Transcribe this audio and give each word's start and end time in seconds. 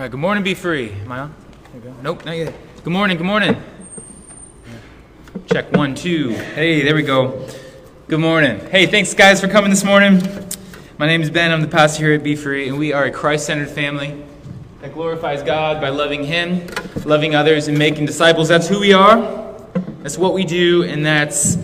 All 0.00 0.04
right, 0.04 0.10
good 0.10 0.20
morning, 0.20 0.42
BeFree. 0.42 1.02
Am 1.02 1.12
I 1.12 1.18
on? 1.18 1.34
Nope, 2.02 2.24
not 2.24 2.34
yet. 2.34 2.54
Good 2.82 2.90
morning, 2.90 3.18
good 3.18 3.26
morning. 3.26 3.54
Check 5.52 5.76
one, 5.76 5.94
two. 5.94 6.30
Hey, 6.30 6.80
there 6.80 6.94
we 6.94 7.02
go. 7.02 7.46
Good 8.08 8.18
morning. 8.18 8.60
Hey, 8.70 8.86
thanks 8.86 9.12
guys 9.12 9.42
for 9.42 9.48
coming 9.48 9.68
this 9.68 9.84
morning. 9.84 10.22
My 10.96 11.06
name 11.06 11.20
is 11.20 11.28
Ben. 11.28 11.52
I'm 11.52 11.60
the 11.60 11.68
pastor 11.68 12.06
here 12.06 12.14
at 12.14 12.22
BeFree, 12.22 12.68
and 12.68 12.78
we 12.78 12.94
are 12.94 13.04
a 13.04 13.10
Christ 13.10 13.44
centered 13.44 13.68
family 13.68 14.24
that 14.80 14.94
glorifies 14.94 15.42
God 15.42 15.82
by 15.82 15.90
loving 15.90 16.24
Him, 16.24 16.66
loving 17.04 17.34
others, 17.34 17.68
and 17.68 17.76
making 17.76 18.06
disciples. 18.06 18.48
That's 18.48 18.68
who 18.68 18.80
we 18.80 18.94
are, 18.94 19.18
that's 20.02 20.16
what 20.16 20.32
we 20.32 20.44
do, 20.44 20.82
and 20.82 21.04
that's 21.04 21.58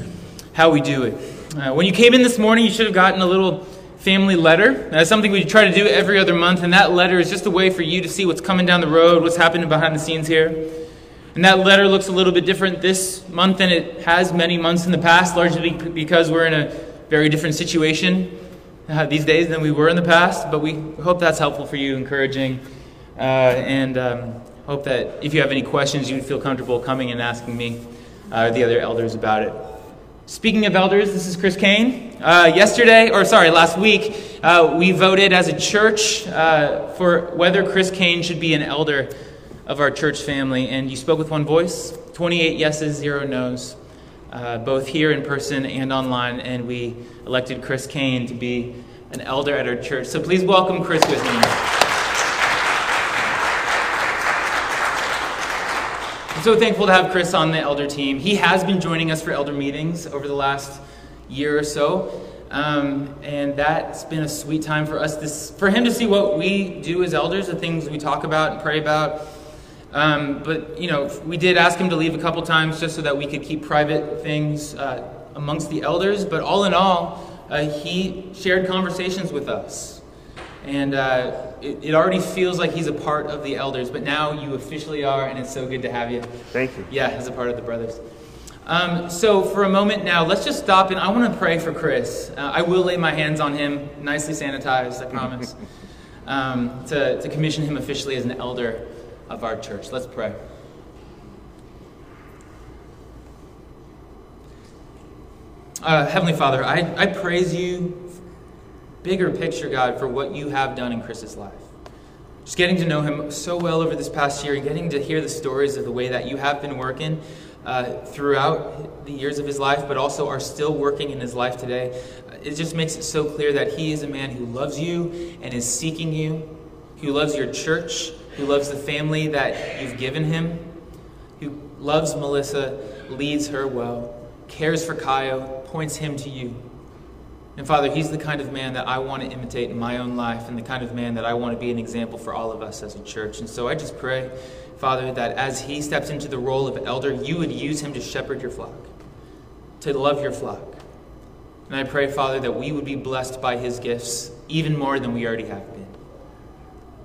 how 0.52 0.68
we 0.68 0.82
do 0.82 1.04
it. 1.04 1.14
Uh, 1.56 1.72
when 1.72 1.86
you 1.86 1.92
came 1.92 2.12
in 2.12 2.22
this 2.22 2.38
morning, 2.38 2.66
you 2.66 2.70
should 2.70 2.84
have 2.84 2.94
gotten 2.94 3.22
a 3.22 3.26
little 3.26 3.66
family 3.96 4.36
letter. 4.36 4.88
That's 4.90 5.08
something 5.08 5.32
we 5.32 5.44
try 5.44 5.64
to 5.64 5.74
do 5.74 5.86
every 5.86 6.18
other 6.18 6.34
month, 6.34 6.62
and 6.62 6.72
that 6.72 6.92
letter 6.92 7.18
is 7.18 7.30
just 7.30 7.46
a 7.46 7.50
way 7.50 7.70
for 7.70 7.82
you 7.82 8.00
to 8.02 8.08
see 8.08 8.26
what's 8.26 8.40
coming 8.40 8.66
down 8.66 8.80
the 8.80 8.88
road, 8.88 9.22
what's 9.22 9.36
happening 9.36 9.68
behind 9.68 9.94
the 9.94 9.98
scenes 9.98 10.28
here. 10.28 10.70
And 11.34 11.44
that 11.44 11.58
letter 11.58 11.86
looks 11.86 12.08
a 12.08 12.12
little 12.12 12.32
bit 12.32 12.46
different 12.46 12.80
this 12.80 13.28
month 13.28 13.58
than 13.58 13.70
it 13.70 14.02
has 14.02 14.32
many 14.32 14.56
months 14.56 14.86
in 14.86 14.92
the 14.92 14.98
past, 14.98 15.36
largely 15.36 15.70
because 15.70 16.30
we're 16.30 16.46
in 16.46 16.54
a 16.54 16.68
very 17.10 17.28
different 17.28 17.54
situation 17.54 18.38
uh, 18.88 19.04
these 19.06 19.24
days 19.24 19.48
than 19.48 19.60
we 19.60 19.70
were 19.70 19.88
in 19.88 19.96
the 19.96 20.02
past. 20.02 20.50
But 20.50 20.60
we 20.60 20.74
hope 21.02 21.20
that's 21.20 21.38
helpful 21.38 21.66
for 21.66 21.76
you, 21.76 21.96
encouraging, 21.96 22.60
uh, 23.18 23.20
and 23.20 23.98
um, 23.98 24.34
hope 24.66 24.84
that 24.84 25.22
if 25.22 25.34
you 25.34 25.40
have 25.40 25.50
any 25.50 25.62
questions, 25.62 26.10
you'd 26.10 26.24
feel 26.24 26.40
comfortable 26.40 26.80
coming 26.80 27.10
and 27.10 27.20
asking 27.20 27.56
me 27.56 27.84
uh, 28.32 28.44
or 28.44 28.50
the 28.50 28.64
other 28.64 28.80
elders 28.80 29.14
about 29.14 29.42
it. 29.42 29.52
Speaking 30.28 30.66
of 30.66 30.74
elders, 30.74 31.12
this 31.12 31.28
is 31.28 31.36
Chris 31.36 31.54
Kane. 31.54 32.20
Uh, 32.20 32.50
yesterday, 32.52 33.10
or 33.10 33.24
sorry, 33.24 33.48
last 33.50 33.78
week, 33.78 34.40
uh, 34.42 34.74
we 34.76 34.90
voted 34.90 35.32
as 35.32 35.46
a 35.46 35.56
church 35.56 36.26
uh, 36.26 36.88
for 36.94 37.32
whether 37.36 37.62
Chris 37.70 37.92
Kane 37.92 38.24
should 38.24 38.40
be 38.40 38.52
an 38.52 38.60
elder 38.60 39.08
of 39.68 39.78
our 39.78 39.88
church 39.88 40.20
family, 40.20 40.68
and 40.68 40.90
you 40.90 40.96
spoke 40.96 41.20
with 41.20 41.30
one 41.30 41.44
voice 41.44 41.96
28 42.14 42.58
yeses, 42.58 42.96
zero 42.96 43.24
noes, 43.24 43.76
uh, 44.32 44.58
both 44.58 44.88
here 44.88 45.12
in 45.12 45.22
person 45.22 45.64
and 45.64 45.92
online, 45.92 46.40
and 46.40 46.66
we 46.66 46.96
elected 47.24 47.62
Chris 47.62 47.86
Kane 47.86 48.26
to 48.26 48.34
be 48.34 48.74
an 49.12 49.20
elder 49.20 49.54
at 49.54 49.68
our 49.68 49.76
church. 49.76 50.08
So 50.08 50.20
please 50.20 50.42
welcome 50.42 50.82
Chris 50.82 51.02
with 51.08 51.22
me. 51.22 51.85
So 56.46 56.56
thankful 56.56 56.86
to 56.86 56.92
have 56.92 57.10
Chris 57.10 57.34
on 57.34 57.50
the 57.50 57.58
elder 57.58 57.88
team. 57.88 58.20
He 58.20 58.36
has 58.36 58.62
been 58.62 58.80
joining 58.80 59.10
us 59.10 59.20
for 59.20 59.32
elder 59.32 59.52
meetings 59.52 60.06
over 60.06 60.28
the 60.28 60.32
last 60.32 60.80
year 61.28 61.58
or 61.58 61.64
so. 61.64 62.24
Um, 62.52 63.12
and 63.24 63.56
that's 63.56 64.04
been 64.04 64.22
a 64.22 64.28
sweet 64.28 64.62
time 64.62 64.86
for 64.86 65.00
us, 65.00 65.16
to, 65.16 65.58
for 65.58 65.70
him 65.70 65.82
to 65.82 65.90
see 65.90 66.06
what 66.06 66.38
we 66.38 66.80
do 66.82 67.02
as 67.02 67.14
elders, 67.14 67.48
the 67.48 67.56
things 67.56 67.90
we 67.90 67.98
talk 67.98 68.22
about 68.22 68.52
and 68.52 68.62
pray 68.62 68.78
about, 68.78 69.26
um, 69.92 70.40
but, 70.44 70.80
you 70.80 70.88
know, 70.88 71.06
we 71.26 71.36
did 71.36 71.56
ask 71.56 71.80
him 71.80 71.90
to 71.90 71.96
leave 71.96 72.14
a 72.14 72.18
couple 72.18 72.40
times 72.42 72.78
just 72.78 72.94
so 72.94 73.02
that 73.02 73.18
we 73.18 73.26
could 73.26 73.42
keep 73.42 73.64
private 73.64 74.22
things 74.22 74.76
uh, 74.76 75.02
amongst 75.34 75.68
the 75.68 75.82
elders. 75.82 76.24
But 76.24 76.42
all 76.42 76.62
in 76.62 76.74
all, 76.74 77.44
uh, 77.50 77.68
he 77.68 78.30
shared 78.34 78.68
conversations 78.68 79.32
with 79.32 79.48
us. 79.48 79.95
And 80.66 80.94
uh, 80.94 81.52
it, 81.62 81.84
it, 81.84 81.94
already 81.94 82.18
feels 82.18 82.58
like 82.58 82.72
he's 82.72 82.88
a 82.88 82.92
part 82.92 83.26
of 83.26 83.44
the 83.44 83.54
elders, 83.54 83.88
but 83.88 84.02
now 84.02 84.32
you 84.32 84.54
officially 84.54 85.04
are, 85.04 85.28
and 85.28 85.38
it's 85.38 85.54
so 85.54 85.64
good 85.66 85.82
to 85.82 85.92
have 85.92 86.10
you. 86.10 86.20
Thank 86.22 86.76
you. 86.76 86.84
Yeah, 86.90 87.08
as 87.08 87.28
a 87.28 87.32
part 87.32 87.50
of 87.50 87.56
the 87.56 87.62
brothers. 87.62 88.00
Um, 88.66 89.08
so, 89.08 89.44
for 89.44 89.62
a 89.62 89.68
moment 89.68 90.04
now, 90.04 90.24
let's 90.24 90.44
just 90.44 90.58
stop 90.58 90.90
and 90.90 90.98
I 90.98 91.08
want 91.10 91.32
to 91.32 91.38
pray 91.38 91.60
for 91.60 91.72
Chris. 91.72 92.32
Uh, 92.36 92.50
I 92.52 92.62
will 92.62 92.82
lay 92.82 92.96
my 92.96 93.12
hands 93.12 93.38
on 93.38 93.54
him, 93.54 93.88
nicely 94.02 94.34
sanitized, 94.34 95.00
I 95.00 95.08
promise, 95.08 95.54
um, 96.26 96.84
to, 96.86 97.22
to 97.22 97.28
commission 97.28 97.62
him 97.62 97.76
officially 97.76 98.16
as 98.16 98.24
an 98.24 98.32
elder 98.32 98.88
of 99.28 99.44
our 99.44 99.56
church. 99.56 99.92
Let's 99.92 100.08
pray. 100.08 100.34
Uh, 105.80 106.04
Heavenly 106.06 106.32
Father, 106.32 106.64
I, 106.64 106.92
I 106.96 107.06
praise 107.06 107.54
you, 107.54 108.05
bigger 109.06 109.30
picture, 109.30 109.68
God, 109.68 110.00
for 110.00 110.08
what 110.08 110.34
you 110.34 110.48
have 110.48 110.74
done 110.74 110.90
in 110.90 111.00
Chris's 111.00 111.36
life. 111.36 111.52
Just 112.44 112.56
getting 112.56 112.74
to 112.78 112.84
know 112.84 113.02
him 113.02 113.30
so 113.30 113.56
well 113.56 113.80
over 113.80 113.94
this 113.94 114.08
past 114.08 114.44
year 114.44 114.54
and 114.54 114.64
getting 114.64 114.90
to 114.90 115.00
hear 115.00 115.20
the 115.20 115.28
stories 115.28 115.76
of 115.76 115.84
the 115.84 115.92
way 115.92 116.08
that 116.08 116.26
you 116.26 116.36
have 116.38 116.60
been 116.60 116.76
working 116.76 117.22
uh, 117.64 118.04
throughout 118.04 119.06
the 119.06 119.12
years 119.12 119.38
of 119.38 119.46
his 119.46 119.60
life, 119.60 119.86
but 119.86 119.96
also 119.96 120.28
are 120.28 120.40
still 120.40 120.74
working 120.74 121.10
in 121.10 121.20
his 121.20 121.34
life 121.34 121.56
today. 121.56 122.02
It 122.42 122.56
just 122.56 122.74
makes 122.74 122.96
it 122.96 123.04
so 123.04 123.24
clear 123.24 123.52
that 123.52 123.74
he 123.74 123.92
is 123.92 124.02
a 124.02 124.08
man 124.08 124.30
who 124.30 124.44
loves 124.44 124.78
you 124.78 125.38
and 125.40 125.54
is 125.54 125.72
seeking 125.72 126.12
you, 126.12 126.58
who 127.00 127.12
loves 127.12 127.36
your 127.36 127.52
church, 127.52 128.10
who 128.36 128.44
loves 128.44 128.70
the 128.70 128.76
family 128.76 129.28
that 129.28 129.80
you've 129.80 129.98
given 129.98 130.24
him, 130.24 130.58
who 131.38 131.60
loves 131.78 132.16
Melissa, 132.16 132.76
leads 133.08 133.46
her 133.48 133.68
well, 133.68 134.16
cares 134.48 134.84
for 134.84 134.96
Kyle, 134.96 135.62
points 135.66 135.94
him 135.94 136.16
to 136.16 136.28
you. 136.28 136.65
And 137.56 137.66
Father, 137.66 137.90
he's 137.90 138.10
the 138.10 138.18
kind 138.18 138.40
of 138.40 138.52
man 138.52 138.74
that 138.74 138.86
I 138.86 138.98
want 138.98 139.22
to 139.22 139.30
imitate 139.30 139.70
in 139.70 139.78
my 139.78 139.96
own 139.96 140.16
life 140.16 140.48
and 140.48 140.58
the 140.58 140.62
kind 140.62 140.84
of 140.84 140.94
man 140.94 141.14
that 141.14 141.24
I 141.24 141.32
want 141.34 141.54
to 141.54 141.58
be 141.58 141.70
an 141.70 141.78
example 141.78 142.18
for 142.18 142.34
all 142.34 142.52
of 142.52 142.62
us 142.62 142.82
as 142.82 142.94
a 142.94 143.02
church. 143.02 143.38
And 143.38 143.48
so 143.48 143.66
I 143.66 143.74
just 143.74 143.96
pray, 143.98 144.30
Father, 144.76 145.10
that 145.14 145.36
as 145.38 145.62
he 145.62 145.80
steps 145.80 146.10
into 146.10 146.28
the 146.28 146.38
role 146.38 146.68
of 146.68 146.86
elder, 146.86 147.12
you 147.12 147.38
would 147.38 147.50
use 147.50 147.80
him 147.80 147.94
to 147.94 148.00
shepherd 148.00 148.42
your 148.42 148.50
flock, 148.50 148.74
to 149.80 149.96
love 149.96 150.22
your 150.22 150.32
flock. 150.32 150.60
And 151.68 151.76
I 151.76 151.84
pray, 151.84 152.10
Father, 152.10 152.40
that 152.40 152.52
we 152.52 152.72
would 152.72 152.84
be 152.84 152.94
blessed 152.94 153.40
by 153.40 153.56
his 153.56 153.78
gifts 153.78 154.30
even 154.48 154.78
more 154.78 155.00
than 155.00 155.14
we 155.14 155.26
already 155.26 155.46
have 155.46 155.72
been. 155.72 155.86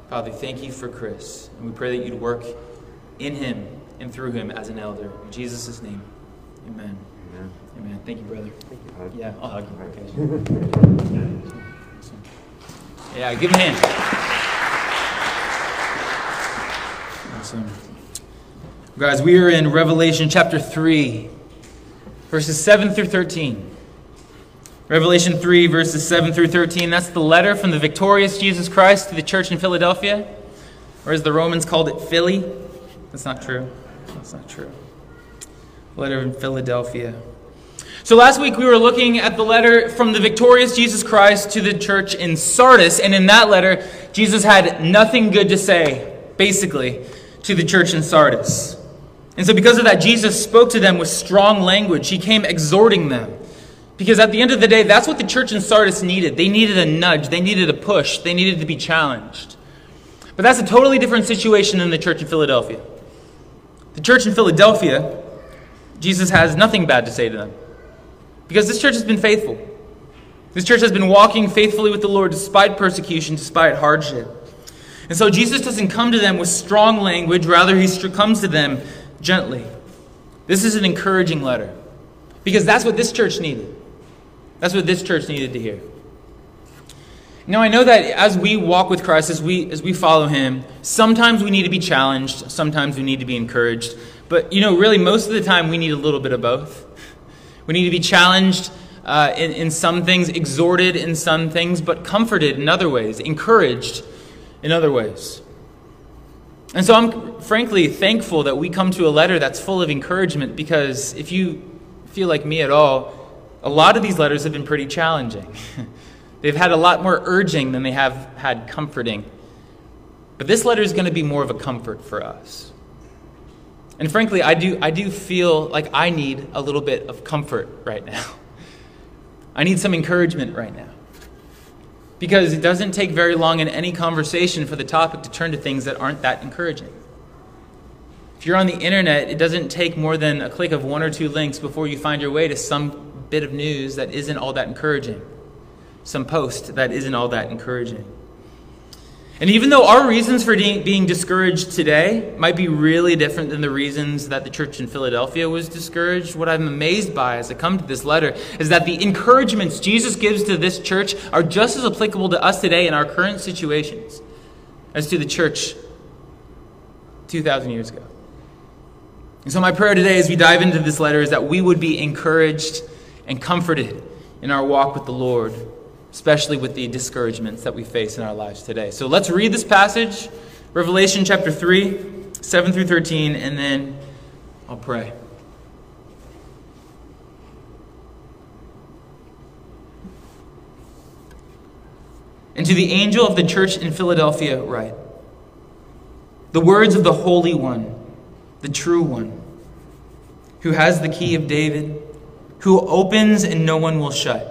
Father, 0.09 0.31
thank 0.31 0.61
you 0.61 0.73
for 0.73 0.89
Chris. 0.89 1.49
And 1.57 1.69
we 1.69 1.71
pray 1.71 1.97
that 1.97 2.05
you'd 2.05 2.19
work 2.19 2.43
in 3.19 3.35
him 3.35 3.65
and 4.01 4.13
through 4.13 4.31
him 4.31 4.51
as 4.51 4.67
an 4.67 4.77
elder. 4.77 5.11
In 5.23 5.31
Jesus' 5.31 5.81
name, 5.81 6.01
amen. 6.67 6.97
Amen. 7.33 7.51
Amen. 7.77 7.99
Thank 8.05 8.19
you, 8.19 8.25
brother. 8.25 8.49
Thank 8.49 9.13
you. 9.13 9.19
Yeah, 9.19 9.33
I'll 9.41 9.49
hug 9.49 9.67
you. 9.69 9.77
Okay. 9.85 11.57
Yeah, 13.15 13.35
give 13.35 13.51
him 13.51 13.59
a 13.59 13.63
hand. 13.63 14.31
Awesome. 17.37 17.69
Guys, 18.97 19.21
we 19.21 19.37
are 19.37 19.49
in 19.49 19.69
Revelation 19.69 20.29
chapter 20.29 20.57
3, 20.57 21.29
verses 22.29 22.63
7 22.63 22.93
through 22.93 23.07
13. 23.07 23.75
Revelation 24.87 25.37
3, 25.37 25.67
verses 25.67 26.07
7 26.07 26.31
through 26.31 26.47
13. 26.47 26.89
That's 26.89 27.09
the 27.09 27.19
letter 27.19 27.53
from 27.53 27.71
the 27.71 27.79
victorious 27.79 28.37
Jesus 28.37 28.69
Christ 28.69 29.09
to 29.09 29.15
the 29.15 29.23
church 29.23 29.51
in 29.51 29.57
Philadelphia, 29.57 30.25
or 31.05 31.11
as 31.11 31.23
the 31.23 31.33
Romans 31.33 31.65
called 31.65 31.89
it, 31.89 31.99
Philly. 31.99 32.49
That's 33.11 33.25
not 33.25 33.41
true. 33.41 33.69
That's 34.07 34.31
not 34.31 34.47
true. 34.47 34.71
Letter 35.95 36.21
in 36.21 36.33
Philadelphia. 36.33 37.13
So 38.03 38.15
last 38.15 38.41
week 38.41 38.57
we 38.57 38.65
were 38.65 38.77
looking 38.77 39.19
at 39.19 39.37
the 39.37 39.43
letter 39.43 39.87
from 39.89 40.11
the 40.11 40.19
victorious 40.19 40.75
Jesus 40.75 41.03
Christ 41.03 41.51
to 41.51 41.61
the 41.61 41.77
church 41.77 42.15
in 42.15 42.35
Sardis, 42.35 42.99
and 42.99 43.13
in 43.13 43.27
that 43.27 43.49
letter, 43.49 43.87
Jesus 44.11 44.43
had 44.43 44.83
nothing 44.83 45.29
good 45.29 45.49
to 45.49 45.57
say, 45.57 46.17
basically, 46.37 47.05
to 47.43 47.53
the 47.53 47.63
church 47.63 47.93
in 47.93 48.01
Sardis. 48.01 48.75
And 49.37 49.45
so, 49.45 49.53
because 49.53 49.77
of 49.77 49.85
that, 49.85 50.01
Jesus 50.01 50.43
spoke 50.43 50.71
to 50.71 50.79
them 50.79 50.97
with 50.97 51.07
strong 51.07 51.61
language. 51.61 52.09
He 52.09 52.17
came 52.17 52.43
exhorting 52.43 53.09
them. 53.09 53.37
Because 53.97 54.19
at 54.19 54.31
the 54.31 54.41
end 54.41 54.51
of 54.51 54.59
the 54.59 54.67
day, 54.67 54.83
that's 54.83 55.07
what 55.07 55.19
the 55.19 55.23
church 55.23 55.51
in 55.51 55.61
Sardis 55.61 56.01
needed. 56.01 56.35
They 56.35 56.49
needed 56.49 56.77
a 56.77 56.85
nudge, 56.85 57.29
they 57.29 57.39
needed 57.39 57.69
a 57.69 57.73
push, 57.73 58.17
they 58.17 58.33
needed 58.33 58.59
to 58.59 58.65
be 58.65 58.75
challenged. 58.75 59.57
But 60.35 60.41
that's 60.43 60.59
a 60.59 60.65
totally 60.65 60.97
different 60.97 61.25
situation 61.25 61.77
than 61.77 61.91
the 61.91 61.99
church 61.99 62.21
in 62.21 62.27
Philadelphia. 62.27 62.81
The 63.93 64.01
church 64.01 64.25
in 64.25 64.33
Philadelphia, 64.33 65.20
Jesus 66.01 66.29
has 66.31 66.55
nothing 66.55 66.85
bad 66.85 67.05
to 67.05 67.11
say 67.11 67.29
to 67.29 67.37
them. 67.37 67.53
Because 68.49 68.67
this 68.67 68.81
church 68.81 68.95
has 68.95 69.05
been 69.05 69.17
faithful. 69.17 69.57
This 70.53 70.65
church 70.65 70.81
has 70.81 70.91
been 70.91 71.07
walking 71.07 71.49
faithfully 71.49 71.91
with 71.91 72.01
the 72.01 72.09
Lord 72.09 72.31
despite 72.31 72.77
persecution, 72.77 73.35
despite 73.35 73.77
hardship. 73.77 74.27
And 75.07 75.17
so 75.17 75.29
Jesus 75.29 75.61
doesn't 75.61 75.87
come 75.87 76.11
to 76.11 76.19
them 76.19 76.37
with 76.37 76.49
strong 76.49 76.99
language, 76.99 77.45
rather, 77.45 77.77
he 77.77 77.87
comes 78.09 78.41
to 78.41 78.47
them 78.47 78.81
gently. 79.21 79.65
This 80.47 80.63
is 80.63 80.75
an 80.75 80.83
encouraging 80.83 81.41
letter. 81.41 81.73
Because 82.43 82.65
that's 82.65 82.83
what 82.83 82.97
this 82.97 83.11
church 83.11 83.39
needed. 83.39 83.75
That's 84.59 84.73
what 84.73 84.85
this 84.85 85.03
church 85.03 85.27
needed 85.27 85.53
to 85.53 85.59
hear. 85.59 85.79
Now, 87.47 87.61
I 87.61 87.67
know 87.67 87.83
that 87.83 88.05
as 88.05 88.37
we 88.37 88.55
walk 88.55 88.89
with 88.89 89.03
Christ, 89.03 89.29
as 89.29 89.41
we, 89.41 89.69
as 89.71 89.81
we 89.81 89.93
follow 89.93 90.27
Him, 90.27 90.63
sometimes 90.81 91.43
we 91.43 91.51
need 91.51 91.63
to 91.63 91.69
be 91.69 91.79
challenged, 91.79 92.51
sometimes 92.51 92.97
we 92.97 93.03
need 93.03 93.19
to 93.19 93.25
be 93.25 93.35
encouraged. 93.35 93.95
But, 94.31 94.53
you 94.53 94.61
know, 94.61 94.77
really, 94.77 94.97
most 94.97 95.27
of 95.27 95.33
the 95.33 95.41
time, 95.41 95.67
we 95.67 95.77
need 95.77 95.91
a 95.91 95.97
little 95.97 96.21
bit 96.21 96.31
of 96.31 96.39
both. 96.39 96.85
We 97.67 97.73
need 97.73 97.83
to 97.83 97.91
be 97.91 97.99
challenged 97.99 98.71
uh, 99.03 99.33
in, 99.35 99.51
in 99.51 99.69
some 99.69 100.05
things, 100.05 100.29
exhorted 100.29 100.95
in 100.95 101.17
some 101.17 101.49
things, 101.49 101.81
but 101.81 102.05
comforted 102.05 102.57
in 102.57 102.69
other 102.69 102.89
ways, 102.89 103.19
encouraged 103.19 104.05
in 104.63 104.71
other 104.71 104.89
ways. 104.89 105.41
And 106.73 106.85
so 106.85 106.93
I'm 106.93 107.41
frankly 107.41 107.89
thankful 107.89 108.43
that 108.43 108.55
we 108.55 108.69
come 108.69 108.91
to 108.91 109.05
a 109.05 109.09
letter 109.09 109.37
that's 109.37 109.59
full 109.59 109.81
of 109.81 109.89
encouragement 109.89 110.55
because 110.55 111.13
if 111.15 111.33
you 111.33 111.61
feel 112.05 112.29
like 112.29 112.45
me 112.45 112.61
at 112.61 112.71
all, 112.71 113.13
a 113.63 113.69
lot 113.69 113.97
of 113.97 114.01
these 114.01 114.17
letters 114.17 114.45
have 114.45 114.53
been 114.53 114.65
pretty 114.65 114.85
challenging. 114.85 115.53
They've 116.39 116.55
had 116.55 116.71
a 116.71 116.77
lot 116.77 117.03
more 117.03 117.21
urging 117.25 117.73
than 117.73 117.83
they 117.83 117.91
have 117.91 118.15
had 118.37 118.69
comforting. 118.69 119.25
But 120.37 120.47
this 120.47 120.63
letter 120.63 120.81
is 120.81 120.93
going 120.93 121.03
to 121.03 121.11
be 121.11 121.21
more 121.21 121.43
of 121.43 121.49
a 121.49 121.55
comfort 121.55 122.05
for 122.05 122.23
us. 122.23 122.71
And 124.01 124.11
frankly, 124.11 124.41
I 124.41 124.55
do, 124.55 124.79
I 124.81 124.89
do 124.89 125.11
feel 125.11 125.67
like 125.67 125.91
I 125.93 126.09
need 126.09 126.47
a 126.53 126.61
little 126.63 126.81
bit 126.81 127.07
of 127.07 127.23
comfort 127.23 127.69
right 127.85 128.03
now. 128.03 128.25
I 129.55 129.63
need 129.63 129.79
some 129.79 129.93
encouragement 129.93 130.57
right 130.57 130.75
now. 130.75 130.89
Because 132.17 132.51
it 132.51 132.61
doesn't 132.61 132.93
take 132.93 133.11
very 133.11 133.35
long 133.35 133.59
in 133.59 133.67
any 133.67 133.91
conversation 133.91 134.65
for 134.65 134.75
the 134.75 134.83
topic 134.83 135.21
to 135.21 135.29
turn 135.29 135.51
to 135.51 135.57
things 135.57 135.85
that 135.85 135.99
aren't 135.99 136.23
that 136.23 136.41
encouraging. 136.41 136.91
If 138.39 138.47
you're 138.47 138.57
on 138.57 138.65
the 138.65 138.79
internet, 138.79 139.29
it 139.29 139.37
doesn't 139.37 139.69
take 139.69 139.95
more 139.95 140.17
than 140.17 140.41
a 140.41 140.49
click 140.49 140.71
of 140.71 140.83
one 140.83 141.03
or 141.03 141.11
two 141.11 141.29
links 141.29 141.59
before 141.59 141.85
you 141.85 141.99
find 141.99 142.23
your 142.23 142.31
way 142.31 142.47
to 142.47 142.57
some 142.57 143.27
bit 143.29 143.43
of 143.43 143.53
news 143.53 143.97
that 143.97 144.11
isn't 144.15 144.35
all 144.35 144.53
that 144.53 144.67
encouraging, 144.67 145.21
some 146.05 146.25
post 146.25 146.73
that 146.73 146.91
isn't 146.91 147.13
all 147.13 147.27
that 147.27 147.51
encouraging. 147.51 148.03
And 149.41 149.49
even 149.49 149.71
though 149.71 149.87
our 149.87 150.07
reasons 150.07 150.43
for 150.43 150.55
being 150.55 151.07
discouraged 151.07 151.71
today 151.71 152.31
might 152.37 152.55
be 152.55 152.67
really 152.67 153.15
different 153.15 153.49
than 153.49 153.59
the 153.59 153.71
reasons 153.71 154.29
that 154.29 154.43
the 154.43 154.51
church 154.51 154.79
in 154.79 154.85
Philadelphia 154.85 155.49
was 155.49 155.67
discouraged, 155.67 156.35
what 156.35 156.47
I'm 156.47 156.67
amazed 156.67 157.15
by 157.15 157.37
as 157.37 157.49
I 157.49 157.55
come 157.55 157.79
to 157.79 157.83
this 157.83 158.05
letter 158.05 158.35
is 158.59 158.69
that 158.69 158.85
the 158.85 159.01
encouragements 159.01 159.79
Jesus 159.79 160.15
gives 160.15 160.43
to 160.43 160.57
this 160.57 160.77
church 160.79 161.15
are 161.33 161.41
just 161.41 161.75
as 161.75 161.83
applicable 161.83 162.29
to 162.29 162.43
us 162.43 162.61
today 162.61 162.85
in 162.85 162.93
our 162.93 163.03
current 163.03 163.41
situations 163.41 164.21
as 164.93 165.07
to 165.07 165.17
the 165.17 165.25
church 165.25 165.73
2,000 167.29 167.71
years 167.71 167.89
ago. 167.89 168.03
And 169.43 169.51
so, 169.51 169.59
my 169.59 169.71
prayer 169.71 169.95
today 169.95 170.19
as 170.19 170.29
we 170.29 170.35
dive 170.35 170.61
into 170.61 170.77
this 170.77 170.99
letter 170.99 171.19
is 171.19 171.31
that 171.31 171.45
we 171.45 171.61
would 171.61 171.79
be 171.79 171.97
encouraged 171.97 172.83
and 173.25 173.41
comforted 173.41 174.03
in 174.43 174.51
our 174.51 174.63
walk 174.63 174.93
with 174.93 175.05
the 175.05 175.13
Lord 175.13 175.55
especially 176.11 176.57
with 176.57 176.75
the 176.75 176.87
discouragements 176.87 177.63
that 177.63 177.73
we 177.73 177.83
face 177.83 178.17
in 178.17 178.23
our 178.23 178.33
lives 178.33 178.63
today. 178.63 178.91
So 178.91 179.07
let's 179.07 179.29
read 179.29 179.53
this 179.53 179.63
passage, 179.63 180.29
Revelation 180.73 181.23
chapter 181.23 181.51
3, 181.51 182.33
7 182.41 182.73
through 182.73 182.87
13, 182.87 183.35
and 183.35 183.57
then 183.57 183.97
I'll 184.67 184.77
pray. 184.77 185.13
And 192.55 192.65
to 192.65 192.73
the 192.73 192.91
angel 192.91 193.25
of 193.25 193.37
the 193.37 193.43
church 193.43 193.77
in 193.77 193.93
Philadelphia, 193.93 194.61
write 194.61 194.93
the 196.51 196.59
words 196.59 196.95
of 196.95 197.05
the 197.05 197.13
Holy 197.13 197.53
One, 197.53 197.95
the 198.59 198.67
true 198.67 199.01
One, 199.01 199.41
who 200.59 200.71
has 200.71 200.99
the 200.99 201.07
key 201.07 201.35
of 201.35 201.47
David, 201.47 202.01
who 202.59 202.81
opens 202.81 203.45
and 203.45 203.65
no 203.65 203.77
one 203.77 203.99
will 203.99 204.11
shut 204.11 204.50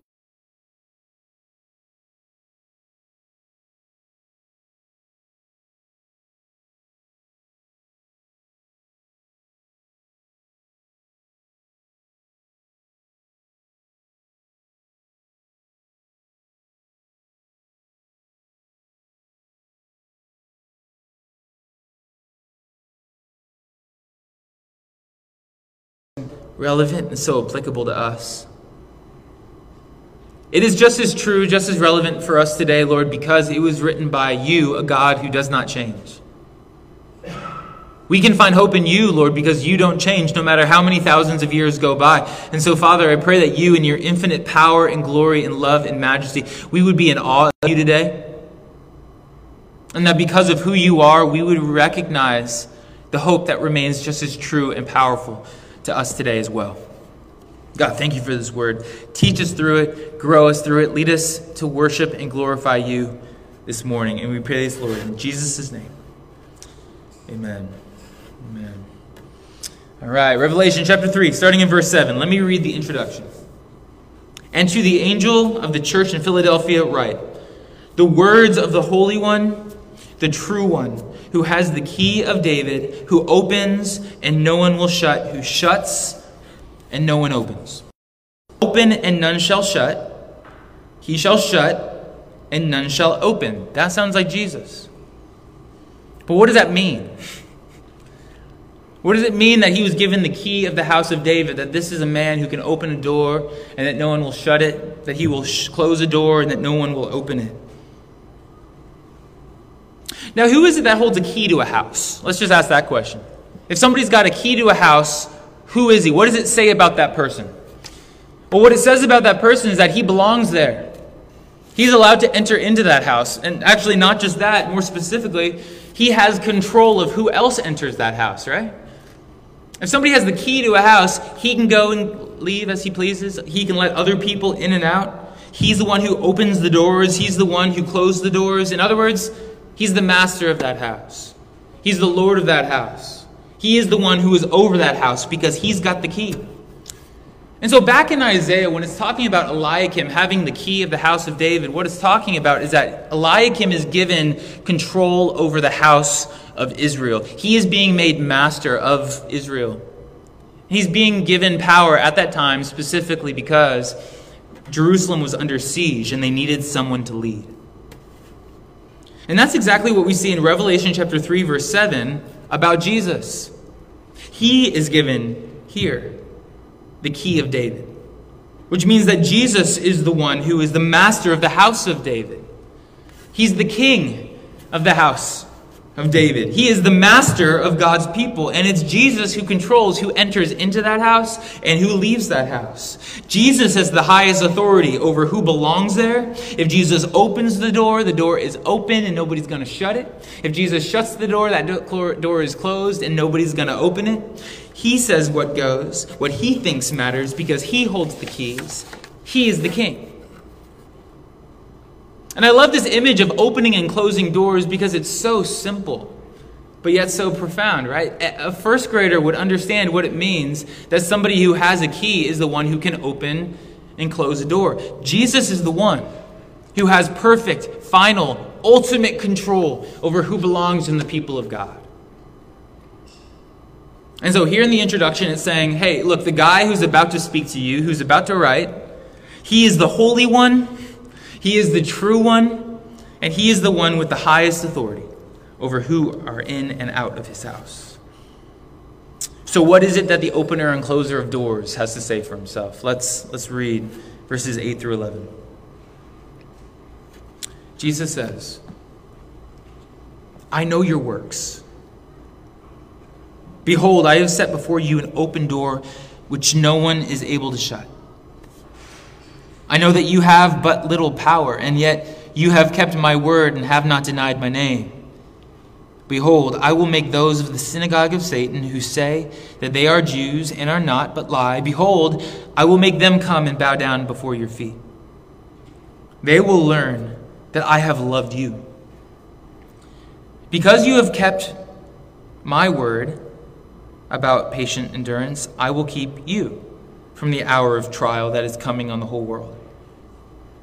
relevant 26.61 27.07
and 27.07 27.17
so 27.17 27.43
applicable 27.43 27.85
to 27.85 27.97
us. 27.97 28.45
It 30.51 30.63
is 30.63 30.75
just 30.75 30.99
as 30.99 31.15
true, 31.15 31.47
just 31.47 31.67
as 31.69 31.79
relevant 31.79 32.23
for 32.23 32.37
us 32.37 32.55
today, 32.55 32.83
Lord, 32.83 33.09
because 33.09 33.49
it 33.49 33.59
was 33.59 33.81
written 33.81 34.09
by 34.09 34.31
you, 34.31 34.75
a 34.77 34.83
God 34.83 35.17
who 35.17 35.29
does 35.29 35.49
not 35.49 35.67
change. 35.67 36.19
We 38.07 38.19
can 38.19 38.35
find 38.35 38.53
hope 38.53 38.75
in 38.75 38.85
you, 38.85 39.11
Lord, 39.11 39.33
because 39.33 39.65
you 39.65 39.75
don't 39.77 39.97
change 39.97 40.35
no 40.35 40.43
matter 40.43 40.65
how 40.65 40.83
many 40.83 40.99
thousands 40.99 41.41
of 41.41 41.51
years 41.51 41.79
go 41.79 41.95
by. 41.95 42.29
And 42.51 42.61
so, 42.61 42.75
Father, 42.75 43.09
I 43.09 43.15
pray 43.15 43.47
that 43.47 43.57
you, 43.57 43.73
in 43.73 43.83
your 43.83 43.97
infinite 43.97 44.45
power 44.45 44.85
and 44.85 45.03
glory 45.03 45.45
and 45.45 45.55
love 45.55 45.85
and 45.85 45.99
majesty, 45.99 46.45
we 46.69 46.83
would 46.83 46.97
be 46.97 47.09
in 47.09 47.17
awe 47.17 47.49
of 47.63 47.69
you 47.69 47.75
today. 47.75 48.29
And 49.95 50.05
that 50.05 50.17
because 50.17 50.49
of 50.49 50.59
who 50.59 50.73
you 50.73 51.01
are, 51.01 51.25
we 51.25 51.41
would 51.41 51.59
recognize 51.59 52.67
the 53.09 53.19
hope 53.19 53.47
that 53.47 53.61
remains 53.61 54.01
just 54.03 54.21
as 54.21 54.37
true 54.37 54.71
and 54.71 54.85
powerful 54.85 55.45
to 55.83 55.95
us 55.95 56.13
today 56.13 56.39
as 56.39 56.49
well. 56.49 56.77
God, 57.77 57.97
thank 57.97 58.13
you 58.13 58.21
for 58.21 58.35
this 58.35 58.51
word. 58.51 58.85
Teach 59.13 59.39
us 59.39 59.53
through 59.53 59.77
it, 59.77 60.19
grow 60.19 60.47
us 60.47 60.61
through 60.61 60.83
it, 60.83 60.93
lead 60.93 61.09
us 61.09 61.39
to 61.53 61.67
worship 61.67 62.13
and 62.13 62.29
glorify 62.29 62.77
you 62.77 63.19
this 63.65 63.85
morning. 63.85 64.19
And 64.19 64.31
we 64.31 64.39
pray 64.39 64.65
this, 64.65 64.79
Lord, 64.79 64.97
in 64.97 65.17
Jesus' 65.17 65.71
name. 65.71 65.89
Amen. 67.29 67.69
Amen. 68.49 68.85
All 70.01 70.09
right, 70.09 70.35
Revelation 70.35 70.83
chapter 70.83 71.07
3, 71.07 71.31
starting 71.31 71.61
in 71.61 71.69
verse 71.69 71.89
7. 71.89 72.19
Let 72.19 72.27
me 72.27 72.39
read 72.41 72.63
the 72.63 72.75
introduction. 72.75 73.25
And 74.51 74.67
to 74.67 74.81
the 74.81 74.99
angel 74.99 75.57
of 75.57 75.71
the 75.71 75.79
church 75.79 76.13
in 76.13 76.21
Philadelphia, 76.21 76.83
write 76.83 77.17
the 77.95 78.05
words 78.05 78.57
of 78.57 78.73
the 78.73 78.81
Holy 78.81 79.17
One, 79.17 79.71
the 80.19 80.27
true 80.27 80.65
One 80.65 81.10
who 81.31 81.43
has 81.43 81.71
the 81.71 81.81
key 81.81 82.23
of 82.23 82.41
David, 82.41 83.07
who 83.09 83.25
opens 83.25 83.99
and 84.21 84.43
no 84.43 84.57
one 84.57 84.77
will 84.77 84.87
shut, 84.87 85.33
who 85.33 85.41
shuts 85.41 86.21
and 86.91 87.05
no 87.05 87.17
one 87.17 87.31
opens. 87.31 87.83
Open 88.61 88.91
and 88.91 89.19
none 89.19 89.39
shall 89.39 89.63
shut. 89.63 90.09
He 90.99 91.17
shall 91.17 91.37
shut 91.37 91.89
and 92.51 92.69
none 92.69 92.89
shall 92.89 93.13
open. 93.23 93.71
That 93.73 93.91
sounds 93.91 94.13
like 94.13 94.29
Jesus. 94.29 94.89
But 96.25 96.35
what 96.35 96.45
does 96.47 96.55
that 96.55 96.71
mean? 96.71 97.09
What 99.01 99.13
does 99.15 99.23
it 99.23 99.33
mean 99.33 99.61
that 99.61 99.73
he 99.73 99.81
was 99.81 99.95
given 99.95 100.21
the 100.21 100.29
key 100.29 100.67
of 100.67 100.75
the 100.75 100.83
house 100.83 101.11
of 101.11 101.23
David? 101.23 101.57
That 101.57 101.73
this 101.73 101.91
is 101.91 102.01
a 102.01 102.05
man 102.05 102.37
who 102.37 102.47
can 102.47 102.59
open 102.59 102.91
a 102.91 103.01
door 103.01 103.51
and 103.75 103.87
that 103.87 103.95
no 103.95 104.09
one 104.09 104.21
will 104.21 104.31
shut 104.31 104.61
it? 104.61 105.05
That 105.05 105.15
he 105.15 105.25
will 105.25 105.43
close 105.71 106.01
a 106.01 106.07
door 106.07 106.41
and 106.41 106.51
that 106.51 106.59
no 106.59 106.73
one 106.73 106.93
will 106.93 107.11
open 107.11 107.39
it? 107.39 107.55
Now, 110.35 110.47
who 110.47 110.65
is 110.65 110.77
it 110.77 110.85
that 110.85 110.97
holds 110.97 111.17
a 111.17 111.21
key 111.21 111.47
to 111.49 111.61
a 111.61 111.65
house? 111.65 112.23
Let's 112.23 112.39
just 112.39 112.51
ask 112.51 112.69
that 112.69 112.87
question. 112.87 113.21
If 113.69 113.77
somebody's 113.77 114.09
got 114.09 114.25
a 114.25 114.29
key 114.29 114.55
to 114.57 114.69
a 114.69 114.73
house, 114.73 115.29
who 115.67 115.89
is 115.89 116.03
he? 116.03 116.11
What 116.11 116.25
does 116.25 116.35
it 116.35 116.47
say 116.47 116.69
about 116.69 116.97
that 116.97 117.15
person? 117.15 117.53
Well, 118.51 118.61
what 118.61 118.71
it 118.71 118.79
says 118.79 119.03
about 119.03 119.23
that 119.23 119.39
person 119.39 119.71
is 119.71 119.77
that 119.77 119.91
he 119.91 120.03
belongs 120.03 120.51
there. 120.51 120.93
He's 121.75 121.93
allowed 121.93 122.19
to 122.21 122.35
enter 122.35 122.55
into 122.55 122.83
that 122.83 123.03
house. 123.03 123.37
And 123.37 123.63
actually, 123.63 123.95
not 123.95 124.19
just 124.19 124.39
that, 124.39 124.69
more 124.69 124.81
specifically, 124.81 125.61
he 125.93 126.11
has 126.11 126.39
control 126.39 126.99
of 126.99 127.11
who 127.11 127.31
else 127.31 127.59
enters 127.59 127.97
that 127.97 128.13
house, 128.13 128.47
right? 128.47 128.73
If 129.81 129.89
somebody 129.89 130.13
has 130.13 130.25
the 130.25 130.33
key 130.33 130.63
to 130.63 130.75
a 130.75 130.81
house, 130.81 131.19
he 131.41 131.55
can 131.55 131.67
go 131.67 131.91
and 131.91 132.41
leave 132.41 132.69
as 132.69 132.83
he 132.83 132.91
pleases. 132.91 133.39
He 133.47 133.65
can 133.65 133.75
let 133.75 133.93
other 133.93 134.17
people 134.17 134.53
in 134.53 134.73
and 134.73 134.83
out. 134.83 135.37
He's 135.51 135.77
the 135.77 135.85
one 135.85 136.01
who 136.01 136.17
opens 136.17 136.59
the 136.59 136.69
doors. 136.69 137.17
He's 137.17 137.37
the 137.37 137.45
one 137.45 137.71
who 137.71 137.83
closes 137.83 138.21
the 138.21 138.29
doors. 138.29 138.71
In 138.71 138.79
other 138.79 138.95
words, 138.95 139.31
He's 139.81 139.95
the 139.95 140.01
master 140.03 140.51
of 140.51 140.59
that 140.59 140.77
house. 140.77 141.33
He's 141.81 141.97
the 141.97 142.05
Lord 142.05 142.37
of 142.37 142.45
that 142.45 142.65
house. 142.65 143.25
He 143.57 143.79
is 143.79 143.87
the 143.87 143.97
one 143.97 144.19
who 144.19 144.35
is 144.35 144.43
over 144.43 144.77
that 144.77 144.95
house 144.95 145.25
because 145.25 145.55
he's 145.55 145.79
got 145.79 146.03
the 146.03 146.07
key. 146.07 146.35
And 147.63 147.71
so, 147.71 147.81
back 147.81 148.11
in 148.11 148.21
Isaiah, 148.21 148.69
when 148.69 148.83
it's 148.83 148.95
talking 148.95 149.25
about 149.25 149.49
Eliakim 149.49 150.07
having 150.07 150.45
the 150.45 150.51
key 150.51 150.83
of 150.83 150.91
the 150.91 150.99
house 150.99 151.27
of 151.27 151.39
David, 151.39 151.71
what 151.71 151.87
it's 151.87 151.97
talking 151.97 152.37
about 152.37 152.61
is 152.61 152.69
that 152.69 153.11
Eliakim 153.11 153.71
is 153.71 153.85
given 153.85 154.39
control 154.65 155.35
over 155.41 155.59
the 155.59 155.71
house 155.71 156.27
of 156.55 156.77
Israel. 156.77 157.23
He 157.23 157.55
is 157.55 157.65
being 157.65 157.95
made 157.95 158.19
master 158.19 158.77
of 158.77 159.25
Israel. 159.29 159.81
He's 160.69 160.87
being 160.87 161.23
given 161.23 161.57
power 161.57 161.97
at 161.97 162.17
that 162.17 162.33
time 162.33 162.63
specifically 162.65 163.33
because 163.33 163.95
Jerusalem 164.69 165.21
was 165.21 165.33
under 165.33 165.57
siege 165.57 166.11
and 166.11 166.21
they 166.21 166.29
needed 166.29 166.63
someone 166.63 167.03
to 167.05 167.13
lead. 167.13 167.47
And 169.31 169.39
that's 169.39 169.55
exactly 169.55 169.93
what 169.93 170.05
we 170.05 170.13
see 170.13 170.33
in 170.33 170.43
Revelation 170.43 170.93
chapter 170.93 171.17
3, 171.17 171.43
verse 171.43 171.71
7 171.71 172.21
about 172.49 172.81
Jesus. 172.81 173.49
He 174.29 174.75
is 174.75 174.89
given 174.89 175.63
here 175.67 176.19
the 177.01 177.11
key 177.11 177.39
of 177.39 177.49
David, 177.49 177.87
which 178.67 178.85
means 178.85 179.05
that 179.05 179.23
Jesus 179.23 179.77
is 179.77 180.03
the 180.03 180.11
one 180.11 180.39
who 180.39 180.59
is 180.59 180.73
the 180.73 180.81
master 180.81 181.31
of 181.31 181.39
the 181.39 181.47
house 181.47 181.87
of 181.87 182.03
David. 182.03 182.43
He's 183.31 183.55
the 183.55 183.63
king 183.63 184.37
of 184.69 184.83
the 184.83 184.95
house 184.95 185.45
of 185.97 186.09
David. 186.09 186.53
He 186.53 186.69
is 186.69 186.83
the 186.83 186.91
master 186.91 187.57
of 187.57 187.77
God's 187.77 188.07
people, 188.07 188.49
and 188.49 188.65
it's 188.65 188.81
Jesus 188.81 189.33
who 189.33 189.43
controls 189.43 189.99
who 189.99 190.11
enters 190.11 190.51
into 190.51 190.81
that 190.81 191.01
house 191.01 191.37
and 191.61 191.79
who 191.79 191.89
leaves 191.89 192.29
that 192.29 192.47
house. 192.47 192.97
Jesus 193.27 193.75
has 193.75 193.91
the 193.91 194.03
highest 194.03 194.41
authority 194.41 194.97
over 194.97 195.25
who 195.25 195.41
belongs 195.41 195.95
there. 195.95 196.31
If 196.57 196.69
Jesus 196.69 197.05
opens 197.13 197.59
the 197.59 197.71
door, 197.71 198.03
the 198.03 198.13
door 198.13 198.39
is 198.39 198.57
open 198.65 199.03
and 199.03 199.15
nobody's 199.15 199.47
going 199.47 199.59
to 199.59 199.65
shut 199.65 199.97
it. 199.97 200.07
If 200.43 200.53
Jesus 200.53 200.89
shuts 200.89 201.15
the 201.15 201.27
door, 201.27 201.49
that 201.49 201.67
door 202.21 202.41
is 202.41 202.55
closed 202.55 203.03
and 203.03 203.15
nobody's 203.15 203.53
going 203.53 203.67
to 203.67 203.77
open 203.77 204.07
it. 204.07 204.43
He 204.73 204.97
says 204.97 205.29
what 205.29 205.55
goes, 205.55 206.09
what 206.11 206.31
he 206.31 206.55
thinks 206.55 206.91
matters 206.91 207.33
because 207.33 207.63
he 207.63 207.83
holds 207.83 208.15
the 208.15 208.25
keys. 208.25 208.85
He 209.25 209.49
is 209.49 209.61
the 209.61 209.69
king. 209.69 210.10
And 212.35 212.45
I 212.45 212.51
love 212.51 212.71
this 212.71 212.85
image 212.85 213.19
of 213.19 213.31
opening 213.37 213.75
and 213.75 213.89
closing 213.89 214.31
doors 214.31 214.65
because 214.65 214.93
it's 214.93 215.09
so 215.09 215.43
simple, 215.43 216.15
but 216.81 216.93
yet 216.93 217.11
so 217.11 217.33
profound, 217.33 217.87
right? 217.87 218.13
A 218.21 218.51
first 218.51 218.89
grader 218.89 219.19
would 219.19 219.35
understand 219.35 219.91
what 219.91 220.05
it 220.05 220.13
means 220.13 220.65
that 220.87 221.01
somebody 221.01 221.43
who 221.43 221.53
has 221.53 221.81
a 221.81 221.87
key 221.87 222.27
is 222.27 222.39
the 222.39 222.47
one 222.47 222.67
who 222.67 222.79
can 222.79 223.03
open 223.03 223.57
and 223.97 224.11
close 224.11 224.39
a 224.41 224.45
door. 224.45 224.79
Jesus 225.03 225.51
is 225.51 225.63
the 225.63 225.71
one 225.71 226.05
who 226.75 226.85
has 226.85 227.09
perfect, 227.09 227.83
final, 227.83 228.51
ultimate 228.63 229.19
control 229.19 229.85
over 230.01 230.23
who 230.23 230.37
belongs 230.37 230.87
in 230.87 230.97
the 230.97 231.05
people 231.05 231.37
of 231.37 231.49
God. 231.49 231.77
And 234.21 234.33
so 234.33 234.45
here 234.45 234.61
in 234.61 234.69
the 234.69 234.79
introduction, 234.79 235.31
it's 235.31 235.41
saying, 235.41 235.71
hey, 235.71 236.03
look, 236.03 236.23
the 236.23 236.31
guy 236.31 236.65
who's 236.65 236.83
about 236.83 237.11
to 237.11 237.19
speak 237.19 237.47
to 237.49 237.59
you, 237.59 237.81
who's 237.81 238.01
about 238.01 238.27
to 238.27 238.35
write, 238.35 238.69
he 239.43 239.65
is 239.65 239.77
the 239.77 239.87
Holy 239.87 240.27
One 240.27 240.77
he 241.41 241.57
is 241.57 241.73
the 241.73 241.81
true 241.81 242.19
one, 242.19 242.79
and 243.19 243.33
He 243.33 243.49
is 243.49 243.61
the 243.61 243.71
one 243.71 243.97
with 243.97 244.09
the 244.09 244.15
highest 244.15 244.63
authority 244.63 245.03
over 245.59 245.81
who 245.81 246.23
are 246.27 246.39
in 246.39 246.69
and 246.69 246.91
out 246.91 247.17
of 247.17 247.27
His 247.27 247.41
house. 247.41 247.97
So, 249.45 249.63
what 249.63 249.83
is 249.83 249.97
it 249.97 250.07
that 250.09 250.21
the 250.21 250.31
opener 250.33 250.69
and 250.69 250.83
closer 250.83 251.19
of 251.19 251.31
doors 251.31 251.75
has 251.75 251.95
to 251.95 252.01
say 252.01 252.21
for 252.21 252.35
himself? 252.35 252.83
Let's, 252.83 253.29
let's 253.31 253.49
read 253.49 253.83
verses 254.29 254.59
8 254.59 254.79
through 254.79 254.93
11. 254.93 255.27
Jesus 257.75 258.13
says, 258.13 258.59
I 260.51 260.63
know 260.63 260.83
your 260.83 260.99
works. 260.99 261.63
Behold, 263.65 264.05
I 264.05 264.19
have 264.19 264.29
set 264.29 264.51
before 264.51 264.79
you 264.79 264.99
an 264.99 265.11
open 265.15 265.47
door 265.47 265.79
which 266.27 266.53
no 266.53 266.75
one 266.75 266.99
is 266.99 267.23
able 267.23 267.51
to 267.51 267.57
shut. 267.57 267.87
I 269.71 269.77
know 269.77 269.93
that 269.93 270.03
you 270.03 270.19
have 270.19 270.61
but 270.61 270.89
little 270.89 271.13
power, 271.13 271.57
and 271.57 271.79
yet 271.79 272.05
you 272.33 272.51
have 272.51 272.73
kept 272.73 272.93
my 272.93 273.15
word 273.15 273.55
and 273.55 273.63
have 273.63 273.85
not 273.85 274.03
denied 274.03 274.37
my 274.37 274.49
name. 274.49 274.91
Behold, 276.09 276.57
I 276.57 276.73
will 276.73 276.85
make 276.85 277.11
those 277.11 277.39
of 277.39 277.53
the 277.53 277.57
synagogue 277.57 278.13
of 278.13 278.21
Satan 278.21 278.63
who 278.63 278.81
say 278.81 279.31
that 279.61 279.71
they 279.71 279.87
are 279.87 280.01
Jews 280.01 280.51
and 280.51 280.69
are 280.69 280.81
not, 280.81 281.15
but 281.15 281.29
lie. 281.29 281.61
Behold, 281.61 282.21
I 282.57 282.65
will 282.65 282.77
make 282.77 282.99
them 282.99 283.17
come 283.17 283.47
and 283.47 283.57
bow 283.57 283.77
down 283.77 284.07
before 284.07 284.35
your 284.35 284.49
feet. 284.49 284.75
They 286.21 286.41
will 286.41 286.65
learn 286.65 287.15
that 287.53 287.63
I 287.63 287.79
have 287.79 288.01
loved 288.01 288.33
you. 288.33 288.65
Because 290.49 290.85
you 290.85 290.95
have 290.95 291.13
kept 291.13 291.55
my 292.43 292.67
word 292.67 293.21
about 294.09 294.51
patient 294.51 294.93
endurance, 294.93 295.47
I 295.57 295.71
will 295.71 295.85
keep 295.85 296.27
you 296.27 296.61
from 297.13 297.31
the 297.31 297.45
hour 297.45 297.77
of 297.77 297.89
trial 297.89 298.31
that 298.31 298.43
is 298.43 298.57
coming 298.57 298.91
on 298.91 298.99
the 298.99 299.05
whole 299.05 299.23
world 299.23 299.59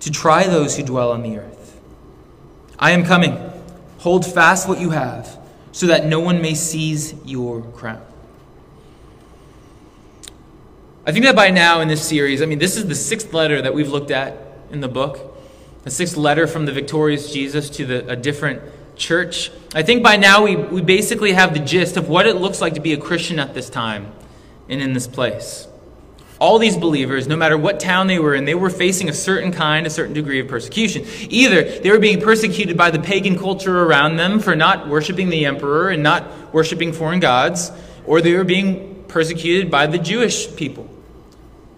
to 0.00 0.10
try 0.10 0.44
those 0.44 0.76
who 0.76 0.82
dwell 0.82 1.12
on 1.12 1.22
the 1.22 1.38
earth. 1.38 1.80
I 2.78 2.92
am 2.92 3.04
coming. 3.04 3.36
Hold 3.98 4.24
fast 4.24 4.68
what 4.68 4.80
you 4.80 4.90
have, 4.90 5.38
so 5.72 5.86
that 5.86 6.06
no 6.06 6.20
one 6.20 6.40
may 6.40 6.54
seize 6.54 7.14
your 7.24 7.62
crown. 7.62 8.04
I 11.06 11.12
think 11.12 11.24
that 11.24 11.34
by 11.34 11.50
now 11.50 11.80
in 11.80 11.88
this 11.88 12.06
series, 12.06 12.42
I 12.42 12.46
mean, 12.46 12.58
this 12.58 12.76
is 12.76 12.86
the 12.86 12.94
sixth 12.94 13.32
letter 13.32 13.62
that 13.62 13.74
we've 13.74 13.88
looked 13.88 14.10
at 14.10 14.36
in 14.70 14.80
the 14.80 14.88
book, 14.88 15.38
the 15.82 15.90
sixth 15.90 16.16
letter 16.16 16.46
from 16.46 16.66
the 16.66 16.72
victorious 16.72 17.32
Jesus 17.32 17.70
to 17.70 17.86
the, 17.86 18.08
a 18.08 18.16
different 18.16 18.62
church. 18.96 19.50
I 19.74 19.82
think 19.82 20.02
by 20.02 20.16
now 20.16 20.44
we, 20.44 20.56
we 20.56 20.82
basically 20.82 21.32
have 21.32 21.54
the 21.54 21.60
gist 21.60 21.96
of 21.96 22.08
what 22.08 22.26
it 22.26 22.36
looks 22.36 22.60
like 22.60 22.74
to 22.74 22.80
be 22.80 22.92
a 22.92 22.98
Christian 22.98 23.38
at 23.38 23.54
this 23.54 23.70
time 23.70 24.12
and 24.68 24.82
in 24.82 24.92
this 24.92 25.06
place. 25.06 25.67
All 26.40 26.58
these 26.58 26.76
believers, 26.76 27.26
no 27.26 27.36
matter 27.36 27.58
what 27.58 27.80
town 27.80 28.06
they 28.06 28.18
were 28.18 28.34
in, 28.34 28.44
they 28.44 28.54
were 28.54 28.70
facing 28.70 29.08
a 29.08 29.12
certain 29.12 29.50
kind, 29.50 29.86
a 29.86 29.90
certain 29.90 30.14
degree 30.14 30.38
of 30.38 30.46
persecution. 30.46 31.04
Either 31.28 31.62
they 31.80 31.90
were 31.90 31.98
being 31.98 32.20
persecuted 32.20 32.76
by 32.76 32.90
the 32.90 33.00
pagan 33.00 33.36
culture 33.36 33.82
around 33.82 34.16
them 34.16 34.38
for 34.38 34.54
not 34.54 34.88
worshiping 34.88 35.30
the 35.30 35.46
emperor 35.46 35.88
and 35.88 36.02
not 36.02 36.54
worshiping 36.54 36.92
foreign 36.92 37.18
gods, 37.18 37.72
or 38.06 38.20
they 38.20 38.34
were 38.34 38.44
being 38.44 39.04
persecuted 39.08 39.70
by 39.70 39.86
the 39.86 39.98
Jewish 39.98 40.54
people. 40.54 40.88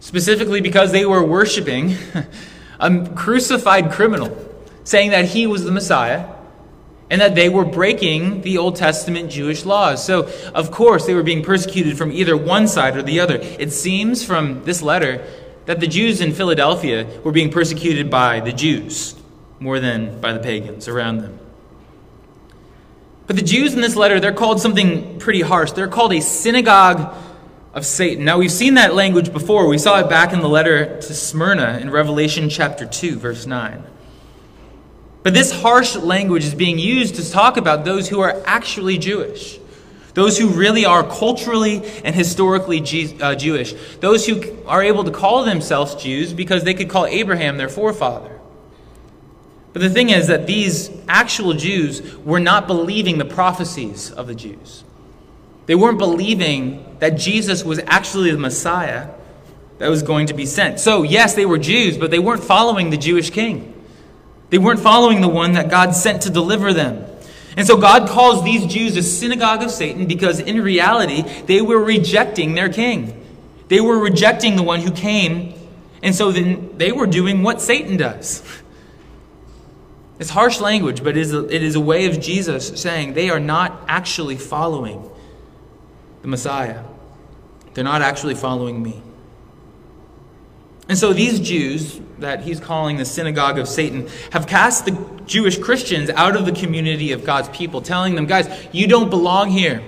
Specifically 0.01 0.61
because 0.61 0.93
they 0.93 1.07
were 1.07 1.25
worshiping 1.25 1.97
a 2.81 3.09
crucified 3.15 3.91
criminal, 3.91 4.37
saying 4.85 5.11
that 5.11 5.27
he 5.27 5.47
was 5.47 5.65
the 5.65 5.73
Messiah 5.73 6.27
and 7.11 7.21
that 7.21 7.35
they 7.35 7.49
were 7.49 7.65
breaking 7.65 8.43
the 8.43 8.57
Old 8.57 8.77
Testament 8.77 9.31
Jewish 9.31 9.65
laws. 9.65 10.05
So, 10.05 10.31
of 10.55 10.71
course, 10.71 11.07
they 11.07 11.15
were 11.15 11.25
being 11.25 11.43
persecuted 11.43 11.99
from 11.99 12.13
either 12.13 12.37
one 12.37 12.69
side 12.69 12.97
or 12.97 13.03
the 13.03 13.21
other. 13.21 13.37
It 13.37 13.73
seems 13.73 14.25
from 14.25 14.65
this 14.65 14.81
letter 14.81 15.27
that 15.67 15.81
the 15.81 15.89
Jews 15.89 16.21
in 16.21 16.33
Philadelphia 16.33 17.07
were 17.23 17.33
being 17.33 17.51
persecuted 17.51 18.11
by 18.11 18.41
the 18.41 18.53
Jews 18.53 19.17
more 19.59 19.79
than 19.79 20.21
by 20.21 20.33
the 20.33 20.39
pagans 20.39 20.89
around 20.89 21.19
them. 21.19 21.39
But 23.27 23.37
the 23.37 23.43
Jews 23.43 23.75
in 23.75 23.81
this 23.81 23.95
letter, 23.95 24.19
they're 24.19 24.33
called 24.33 24.61
something 24.61 25.19
pretty 25.19 25.43
harsh. 25.43 25.73
They're 25.73 25.89
called 25.89 26.13
a 26.13 26.21
synagogue 26.21 27.15
of 27.73 27.87
Satan. 27.87 28.25
Now, 28.25 28.39
we've 28.39 28.51
seen 28.51 28.75
that 28.75 28.95
language 28.95 29.33
before. 29.33 29.69
We 29.69 29.79
saw 29.79 30.01
it 30.01 30.09
back 30.09 30.33
in 30.33 30.41
the 30.41 30.49
letter 30.49 30.97
to 31.01 31.15
Smyrna 31.15 31.79
in 31.81 31.91
Revelation 31.91 32.49
chapter 32.49 32.87
2, 32.87 33.19
verse 33.19 33.47
9. 33.47 33.85
But 35.23 35.35
this 35.35 35.53
harsh 35.53 35.97
language 35.97 36.45
is 36.45 36.55
being 36.55 36.79
used 36.79 37.17
to 37.17 37.31
talk 37.31 37.57
about 37.57 37.85
those 37.85 38.09
who 38.09 38.21
are 38.21 38.43
actually 38.47 38.97
Jewish, 38.97 39.59
those 40.15 40.39
who 40.39 40.49
really 40.49 40.87
are 40.87 41.05
culturally 41.05 41.85
and 42.05 42.15
historically 42.15 42.81
uh, 43.21 43.35
Jewish, 43.35 43.75
those 44.01 44.27
who 44.27 44.57
are 44.67 44.83
able 44.83 45.05
to 45.05 45.11
call 45.11 45.45
themselves 45.45 45.95
Jews 45.95 46.33
because 46.33 46.65
they 46.65 46.75
could 46.75 46.89
call 46.89 47.07
Abraham 47.07 47.59
their 47.59 47.69
forefather. 47.69 48.39
But 49.73 49.83
the 49.83 49.91
thing 49.91 50.09
is 50.11 50.27
that 50.27 50.47
these 50.47 50.91
actual 51.07 51.53
Jews 51.53 52.17
were 52.19 52.41
not 52.41 52.67
believing 52.67 53.19
the 53.19 53.25
prophecies 53.25 54.11
of 54.11 54.27
the 54.27 54.35
Jews. 54.35 54.85
They 55.67 55.75
weren't 55.77 55.99
believing 55.99 56.97
that 56.99 57.11
Jesus 57.11 57.63
was 57.63 57.79
actually 57.87 58.33
the 58.33 58.39
Messiah 58.39 59.11
that 59.79 59.89
was 59.89 60.03
going 60.03 60.27
to 60.27 60.35
be 60.35 60.45
sent. 60.45 60.81
So, 60.81 61.05
yes, 61.05 61.35
they 61.35 61.47
were 61.47 61.59
Jews, 61.59 61.97
but 61.97 62.11
they 62.11 62.19
weren't 62.19 62.43
following 62.43 62.91
the 62.91 62.97
Jewish 62.97 63.31
king. 63.31 63.80
They 64.51 64.59
weren't 64.59 64.81
following 64.81 65.21
the 65.21 65.29
one 65.29 65.53
that 65.53 65.71
God 65.71 65.95
sent 65.95 66.23
to 66.23 66.31
deliver 66.31 66.73
them. 66.73 67.07
And 67.57 67.67
so 67.67 67.77
God 67.77 68.09
calls 68.09 68.45
these 68.45 68.67
Jews 68.67 68.97
a 68.97 69.03
synagogue 69.03 69.63
of 69.63 69.71
Satan 69.71 70.07
because 70.07 70.39
in 70.41 70.61
reality, 70.63 71.23
they 71.47 71.61
were 71.61 71.83
rejecting 71.83 72.55
their 72.55 72.69
king. 72.69 73.17
They 73.69 73.81
were 73.81 73.99
rejecting 73.99 74.57
the 74.57 74.63
one 74.63 74.81
who 74.81 74.91
came, 74.91 75.55
and 76.03 76.15
so 76.15 76.33
then 76.33 76.77
they 76.77 76.91
were 76.93 77.07
doing 77.07 77.43
what 77.43 77.61
Satan 77.61 77.97
does. 77.97 78.43
It's 80.19 80.29
harsh 80.29 80.61
language, 80.61 81.03
but 81.03 81.17
it 81.17 81.21
is, 81.23 81.33
a, 81.33 81.47
it 81.47 81.63
is 81.63 81.77
a 81.77 81.81
way 81.81 82.05
of 82.05 82.21
Jesus 82.21 82.79
saying 82.79 83.15
they 83.15 83.31
are 83.31 83.41
not 83.41 83.83
actually 83.89 84.37
following 84.37 85.11
the 86.21 86.29
Messiah. 86.29 86.85
They're 87.73 87.85
not 87.85 88.03
actually 88.03 88.35
following 88.35 88.83
me. 88.83 89.01
And 90.91 90.99
so 90.99 91.13
these 91.13 91.39
Jews 91.39 92.01
that 92.19 92.43
he's 92.43 92.59
calling 92.59 92.97
the 92.97 93.05
synagogue 93.05 93.61
of 93.61 93.69
Satan 93.69 94.09
have 94.33 94.49
cast 94.49 94.87
the 94.87 95.23
Jewish 95.25 95.57
Christians 95.57 96.11
out 96.11 96.35
of 96.35 96.47
the 96.47 96.51
community 96.51 97.13
of 97.13 97.25
God's 97.25 97.49
people, 97.51 97.81
telling 97.81 98.17
them, 98.17 98.27
guys, 98.27 98.49
you 98.73 98.89
don't 98.89 99.09
belong 99.09 99.51
here. 99.51 99.85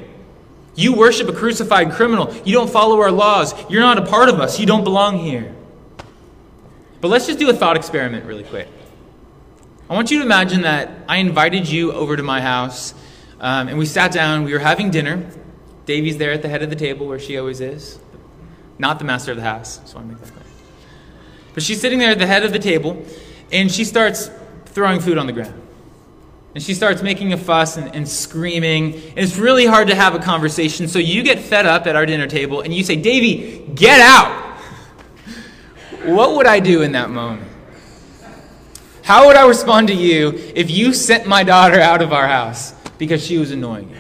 You 0.77 0.95
worship 0.95 1.29
a 1.29 1.33
crucified 1.33 1.91
criminal. 1.91 2.33
You 2.45 2.55
don't 2.55 2.71
follow 2.71 3.01
our 3.01 3.11
laws. 3.11 3.53
You're 3.69 3.81
not 3.81 3.99
a 3.99 4.07
part 4.07 4.29
of 4.29 4.39
us. 4.39 4.61
You 4.61 4.67
don't 4.67 4.85
belong 4.85 5.19
here. 5.19 5.53
But 7.01 7.09
let's 7.09 7.27
just 7.27 7.41
do 7.41 7.51
a 7.51 7.53
thought 7.53 7.77
experiment 7.77 8.25
really 8.25 8.45
quick. 8.45 8.69
I 9.91 9.95
want 9.95 10.13
you 10.13 10.21
to 10.21 10.25
imagine 10.25 10.63
that 10.63 10.89
I 11.09 11.17
invited 11.17 11.69
you 11.69 11.93
over 11.93 12.17
to 12.17 12.23
my 12.23 12.41
house 12.41 12.95
um, 13.41 13.67
and 13.67 13.77
we 13.77 13.87
sat 13.87 14.13
down, 14.13 14.45
we 14.45 14.53
were 14.53 14.61
having 14.61 14.93
dinner. 14.93 15.29
Davy's 15.85 16.19
there 16.19 16.31
at 16.31 16.43
the 16.43 16.49
head 16.49 16.63
of 16.63 16.71
the 16.71 16.77
table 16.77 17.09
where 17.09 17.19
she 17.19 17.37
always 17.37 17.61
is, 17.61 17.99
not 18.79 19.01
the 19.01 19.05
master 19.05 19.33
of 19.33 19.37
the 19.37 19.43
house. 19.43 19.81
So 19.85 19.99
I 19.99 20.05
make 20.05 20.21
that 20.21 20.31
clear. 20.31 20.42
But 21.55 21.63
she's 21.63 21.81
sitting 21.81 21.99
there 21.99 22.11
at 22.11 22.19
the 22.19 22.27
head 22.27 22.45
of 22.45 22.53
the 22.53 22.59
table 22.59 23.05
and 23.51 23.71
she 23.71 23.85
starts 23.85 24.31
throwing 24.67 25.01
food 25.01 25.19
on 25.19 25.27
the 25.27 25.33
ground. 25.33 25.61
And 26.55 26.63
she 26.63 26.75
starts 26.75 27.03
making 27.03 27.33
a 27.33 27.39
fuss 27.39 27.77
and, 27.77 27.95
and, 27.95 28.07
screaming. 28.07 28.95
And 28.95 29.19
it's 29.19 29.39
really 29.39 29.65
hard 29.65 29.89
to 29.89 29.95
have 29.95 30.15
a 30.15 30.19
conversation. 30.19 30.87
So 30.87 30.99
you 30.99 31.23
get 31.23 31.39
fed 31.39 31.65
up 31.65 31.87
at 31.87 31.97
our 31.97 32.05
dinner 32.05 32.27
table 32.27 32.61
and 32.61 32.75
you 32.75 32.85
say, 32.85 32.97
Davy, 32.97 33.67
get 33.75 34.01
out. 34.01 34.59
what 36.05 36.37
would 36.37 36.47
I 36.47 36.61
do 36.61 36.83
in 36.83 36.93
that 36.93 37.09
moment? 37.09 37.49
How 39.03 39.27
would 39.27 39.37
I 39.37 39.47
respond 39.49 39.89
to 39.89 39.95
you 39.95 40.33
if 40.55 40.71
you 40.71 40.93
sent 40.93 41.27
my 41.27 41.43
daughter 41.43 41.81
out 41.81 42.03
of 42.03 42.13
our 42.13 42.27
house 42.27 42.73
because 42.99 43.25
she 43.25 43.39
was 43.39 43.51
annoying 43.51 43.91
you? 43.91 43.97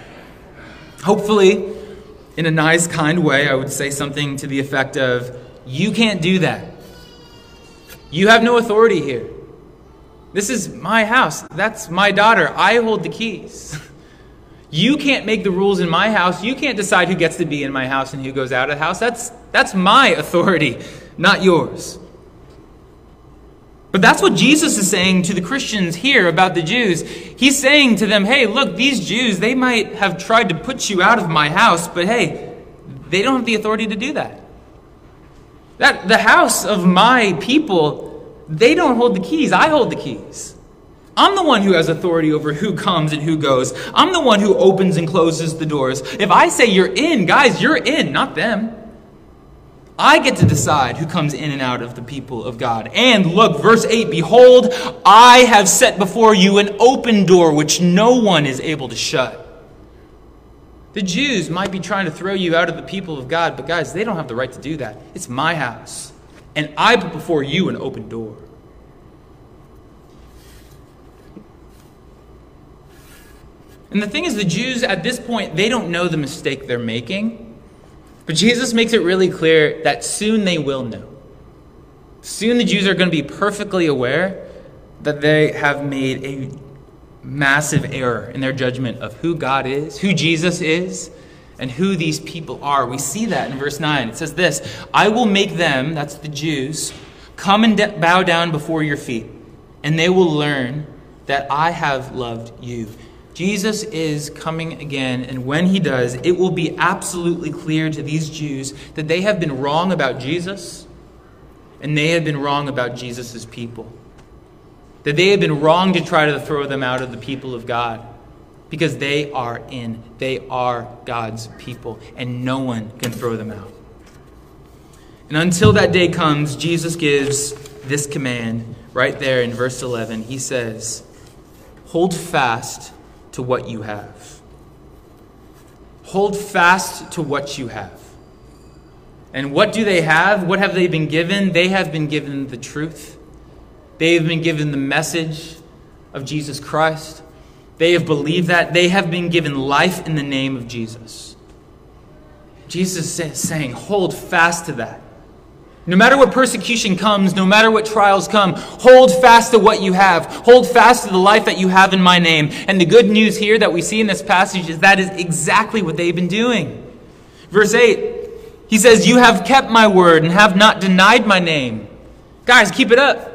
Hopefully, 1.02 1.74
in 2.36 2.46
a 2.46 2.50
nice, 2.50 2.86
kind 2.86 3.24
way, 3.24 3.48
I 3.48 3.54
would 3.54 3.72
say 3.72 3.90
something 3.90 4.36
to 4.36 4.46
the 4.46 4.60
effect 4.60 4.96
of, 4.96 5.36
You 5.66 5.90
can't 5.90 6.22
do 6.22 6.40
that. 6.40 6.71
You 8.12 8.28
have 8.28 8.42
no 8.42 8.58
authority 8.58 9.00
here. 9.00 9.26
This 10.34 10.50
is 10.50 10.68
my 10.68 11.04
house. 11.04 11.42
That's 11.48 11.88
my 11.88 12.12
daughter. 12.12 12.52
I 12.54 12.76
hold 12.76 13.02
the 13.02 13.08
keys. 13.08 13.80
You 14.70 14.96
can't 14.96 15.26
make 15.26 15.44
the 15.44 15.50
rules 15.50 15.80
in 15.80 15.88
my 15.88 16.10
house. 16.10 16.42
You 16.42 16.54
can't 16.54 16.76
decide 16.76 17.08
who 17.08 17.14
gets 17.14 17.38
to 17.38 17.44
be 17.44 17.64
in 17.64 17.72
my 17.72 17.88
house 17.88 18.14
and 18.14 18.24
who 18.24 18.32
goes 18.32 18.52
out 18.52 18.70
of 18.70 18.78
the 18.78 18.84
house. 18.84 18.98
That's, 18.98 19.30
that's 19.50 19.74
my 19.74 20.08
authority, 20.08 20.78
not 21.18 21.42
yours. 21.42 21.98
But 23.92 24.00
that's 24.00 24.22
what 24.22 24.34
Jesus 24.34 24.78
is 24.78 24.90
saying 24.90 25.22
to 25.24 25.34
the 25.34 25.42
Christians 25.42 25.96
here 25.96 26.28
about 26.28 26.54
the 26.54 26.62
Jews. 26.62 27.02
He's 27.02 27.58
saying 27.58 27.96
to 27.96 28.06
them, 28.06 28.24
hey, 28.24 28.46
look, 28.46 28.76
these 28.76 29.06
Jews, 29.06 29.38
they 29.38 29.54
might 29.54 29.94
have 29.96 30.16
tried 30.16 30.48
to 30.48 30.54
put 30.54 30.88
you 30.88 31.02
out 31.02 31.18
of 31.18 31.28
my 31.28 31.50
house, 31.50 31.88
but 31.88 32.06
hey, 32.06 32.54
they 33.08 33.20
don't 33.20 33.36
have 33.36 33.46
the 33.46 33.54
authority 33.54 33.86
to 33.86 33.96
do 33.96 34.14
that. 34.14 34.41
That 35.82 36.06
the 36.06 36.18
house 36.18 36.64
of 36.64 36.86
my 36.86 37.36
people 37.40 38.12
they 38.48 38.76
don't 38.76 38.96
hold 38.96 39.16
the 39.16 39.20
keys. 39.20 39.50
I 39.50 39.68
hold 39.68 39.90
the 39.90 39.96
keys. 39.96 40.54
I'm 41.16 41.34
the 41.34 41.42
one 41.42 41.62
who 41.62 41.72
has 41.72 41.88
authority 41.88 42.32
over 42.32 42.52
who 42.52 42.76
comes 42.76 43.12
and 43.12 43.20
who 43.20 43.36
goes. 43.36 43.72
I'm 43.92 44.12
the 44.12 44.20
one 44.20 44.38
who 44.38 44.54
opens 44.54 44.96
and 44.96 45.08
closes 45.08 45.58
the 45.58 45.66
doors. 45.66 46.00
If 46.00 46.30
I 46.30 46.48
say 46.48 46.66
you're 46.66 46.92
in, 46.92 47.26
guys, 47.26 47.60
you're 47.60 47.76
in, 47.76 48.12
not 48.12 48.36
them. 48.36 48.76
I 49.98 50.20
get 50.20 50.36
to 50.36 50.46
decide 50.46 50.98
who 50.98 51.06
comes 51.06 51.34
in 51.34 51.50
and 51.50 51.60
out 51.60 51.82
of 51.82 51.96
the 51.96 52.02
people 52.02 52.44
of 52.44 52.58
God. 52.58 52.88
And 52.94 53.26
look, 53.26 53.60
verse 53.60 53.84
8 53.84 54.08
Behold, 54.08 54.72
I 55.04 55.40
have 55.40 55.68
set 55.68 55.98
before 55.98 56.32
you 56.32 56.58
an 56.58 56.76
open 56.78 57.26
door 57.26 57.52
which 57.52 57.80
no 57.80 58.20
one 58.20 58.46
is 58.46 58.60
able 58.60 58.88
to 58.88 58.96
shut. 58.96 59.41
The 60.92 61.02
Jews 61.02 61.48
might 61.48 61.70
be 61.70 61.80
trying 61.80 62.04
to 62.04 62.10
throw 62.10 62.34
you 62.34 62.54
out 62.54 62.68
of 62.68 62.76
the 62.76 62.82
people 62.82 63.18
of 63.18 63.28
God, 63.28 63.56
but 63.56 63.66
guys, 63.66 63.92
they 63.92 64.04
don't 64.04 64.16
have 64.16 64.28
the 64.28 64.34
right 64.34 64.52
to 64.52 64.60
do 64.60 64.76
that. 64.76 64.98
It's 65.14 65.28
my 65.28 65.54
house 65.54 66.12
and 66.54 66.72
I 66.76 66.96
put 66.96 67.12
before 67.12 67.42
you 67.42 67.68
an 67.68 67.76
open 67.76 68.08
door. 68.08 68.36
And 73.90 74.02
the 74.02 74.08
thing 74.08 74.24
is, 74.24 74.36
the 74.36 74.44
Jews 74.44 74.82
at 74.82 75.02
this 75.02 75.20
point, 75.20 75.54
they 75.54 75.68
don't 75.68 75.90
know 75.90 76.08
the 76.08 76.16
mistake 76.16 76.66
they're 76.66 76.78
making. 76.78 77.60
But 78.24 78.36
Jesus 78.36 78.72
makes 78.72 78.92
it 78.92 79.02
really 79.02 79.28
clear 79.28 79.82
that 79.82 80.04
soon 80.04 80.44
they 80.44 80.56
will 80.56 80.82
know. 80.82 81.08
Soon 82.22 82.56
the 82.56 82.64
Jews 82.64 82.86
are 82.86 82.94
going 82.94 83.10
to 83.10 83.22
be 83.22 83.22
perfectly 83.22 83.86
aware 83.86 84.48
that 85.02 85.20
they 85.20 85.52
have 85.52 85.84
made 85.84 86.24
a 86.24 86.50
massive 87.22 87.92
error 87.92 88.30
in 88.30 88.40
their 88.40 88.52
judgment 88.52 88.98
of 88.98 89.14
who 89.14 89.34
God 89.34 89.66
is, 89.66 89.98
who 89.98 90.12
Jesus 90.12 90.60
is, 90.60 91.10
and 91.58 91.70
who 91.70 91.96
these 91.96 92.20
people 92.20 92.62
are. 92.64 92.86
We 92.86 92.98
see 92.98 93.26
that 93.26 93.50
in 93.50 93.58
verse 93.58 93.78
9. 93.78 94.08
It 94.10 94.16
says 94.16 94.34
this 94.34 94.84
I 94.92 95.08
will 95.08 95.26
make 95.26 95.54
them, 95.54 95.94
that's 95.94 96.16
the 96.16 96.28
Jews, 96.28 96.92
come 97.36 97.64
and 97.64 97.76
bow 98.00 98.22
down 98.22 98.50
before 98.50 98.82
your 98.82 98.96
feet, 98.96 99.26
and 99.82 99.98
they 99.98 100.08
will 100.08 100.30
learn 100.30 100.86
that 101.26 101.46
I 101.50 101.70
have 101.70 102.14
loved 102.14 102.62
you. 102.62 102.88
Jesus 103.34 103.82
is 103.84 104.28
coming 104.28 104.80
again, 104.80 105.24
and 105.24 105.46
when 105.46 105.66
he 105.66 105.80
does, 105.80 106.14
it 106.16 106.32
will 106.32 106.50
be 106.50 106.76
absolutely 106.76 107.50
clear 107.50 107.90
to 107.90 108.02
these 108.02 108.28
Jews 108.28 108.74
that 108.94 109.08
they 109.08 109.22
have 109.22 109.40
been 109.40 109.58
wrong 109.60 109.92
about 109.92 110.20
Jesus, 110.20 110.86
and 111.80 111.96
they 111.96 112.08
have 112.08 112.24
been 112.24 112.40
wrong 112.40 112.68
about 112.68 112.94
Jesus' 112.94 113.46
people. 113.46 113.90
That 115.04 115.16
they 115.16 115.28
have 115.28 115.40
been 115.40 115.60
wrong 115.60 115.92
to 115.94 116.04
try 116.04 116.26
to 116.26 116.38
throw 116.40 116.66
them 116.66 116.82
out 116.82 117.02
of 117.02 117.10
the 117.10 117.18
people 117.18 117.54
of 117.54 117.66
God 117.66 118.06
because 118.70 118.98
they 118.98 119.30
are 119.32 119.60
in. 119.70 120.02
They 120.18 120.46
are 120.48 120.88
God's 121.04 121.48
people, 121.58 122.00
and 122.16 122.44
no 122.44 122.60
one 122.60 122.90
can 122.98 123.12
throw 123.12 123.36
them 123.36 123.50
out. 123.50 123.70
And 125.28 125.36
until 125.36 125.72
that 125.72 125.92
day 125.92 126.08
comes, 126.08 126.56
Jesus 126.56 126.96
gives 126.96 127.52
this 127.82 128.06
command 128.06 128.74
right 128.92 129.18
there 129.18 129.42
in 129.42 129.52
verse 129.52 129.82
11. 129.82 130.22
He 130.22 130.38
says, 130.38 131.02
Hold 131.86 132.14
fast 132.14 132.92
to 133.32 133.42
what 133.42 133.68
you 133.68 133.82
have. 133.82 134.40
Hold 136.04 136.36
fast 136.36 137.12
to 137.12 137.22
what 137.22 137.58
you 137.58 137.68
have. 137.68 138.00
And 139.34 139.52
what 139.52 139.72
do 139.72 139.84
they 139.84 140.02
have? 140.02 140.46
What 140.46 140.58
have 140.58 140.74
they 140.74 140.86
been 140.86 141.08
given? 141.08 141.52
They 141.52 141.68
have 141.68 141.90
been 141.90 142.06
given 142.06 142.48
the 142.48 142.56
truth. 142.56 143.18
They 144.02 144.14
have 144.14 144.26
been 144.26 144.42
given 144.42 144.72
the 144.72 144.76
message 144.76 145.54
of 146.12 146.24
Jesus 146.24 146.58
Christ. 146.58 147.22
They 147.78 147.92
have 147.92 148.04
believed 148.04 148.48
that. 148.48 148.72
They 148.72 148.88
have 148.88 149.12
been 149.12 149.28
given 149.28 149.54
life 149.54 150.08
in 150.08 150.16
the 150.16 150.24
name 150.24 150.56
of 150.56 150.66
Jesus. 150.66 151.36
Jesus 152.66 153.20
is 153.20 153.40
saying, 153.40 153.70
hold 153.70 154.12
fast 154.12 154.66
to 154.66 154.72
that. 154.72 155.00
No 155.86 155.96
matter 155.96 156.16
what 156.16 156.32
persecution 156.32 156.96
comes, 156.96 157.36
no 157.36 157.46
matter 157.46 157.70
what 157.70 157.86
trials 157.86 158.26
come, 158.26 158.54
hold 158.54 159.12
fast 159.12 159.52
to 159.52 159.60
what 159.60 159.80
you 159.80 159.92
have. 159.92 160.26
Hold 160.26 160.66
fast 160.66 161.04
to 161.04 161.12
the 161.12 161.18
life 161.18 161.44
that 161.44 161.58
you 161.58 161.68
have 161.68 161.92
in 161.92 162.02
my 162.02 162.18
name. 162.18 162.48
And 162.66 162.80
the 162.80 162.86
good 162.86 163.08
news 163.08 163.36
here 163.36 163.56
that 163.56 163.72
we 163.72 163.82
see 163.82 164.00
in 164.00 164.08
this 164.08 164.20
passage 164.20 164.68
is 164.68 164.80
that 164.80 164.98
is 164.98 165.10
exactly 165.10 165.80
what 165.80 165.96
they've 165.96 166.12
been 166.12 166.26
doing. 166.26 166.92
Verse 167.50 167.72
8, 167.72 168.30
he 168.66 168.78
says, 168.78 169.06
You 169.06 169.18
have 169.18 169.44
kept 169.44 169.70
my 169.70 169.86
word 169.86 170.24
and 170.24 170.32
have 170.32 170.56
not 170.56 170.80
denied 170.80 171.24
my 171.24 171.38
name. 171.38 171.86
Guys, 172.46 172.72
keep 172.72 172.90
it 172.90 172.98
up. 172.98 173.31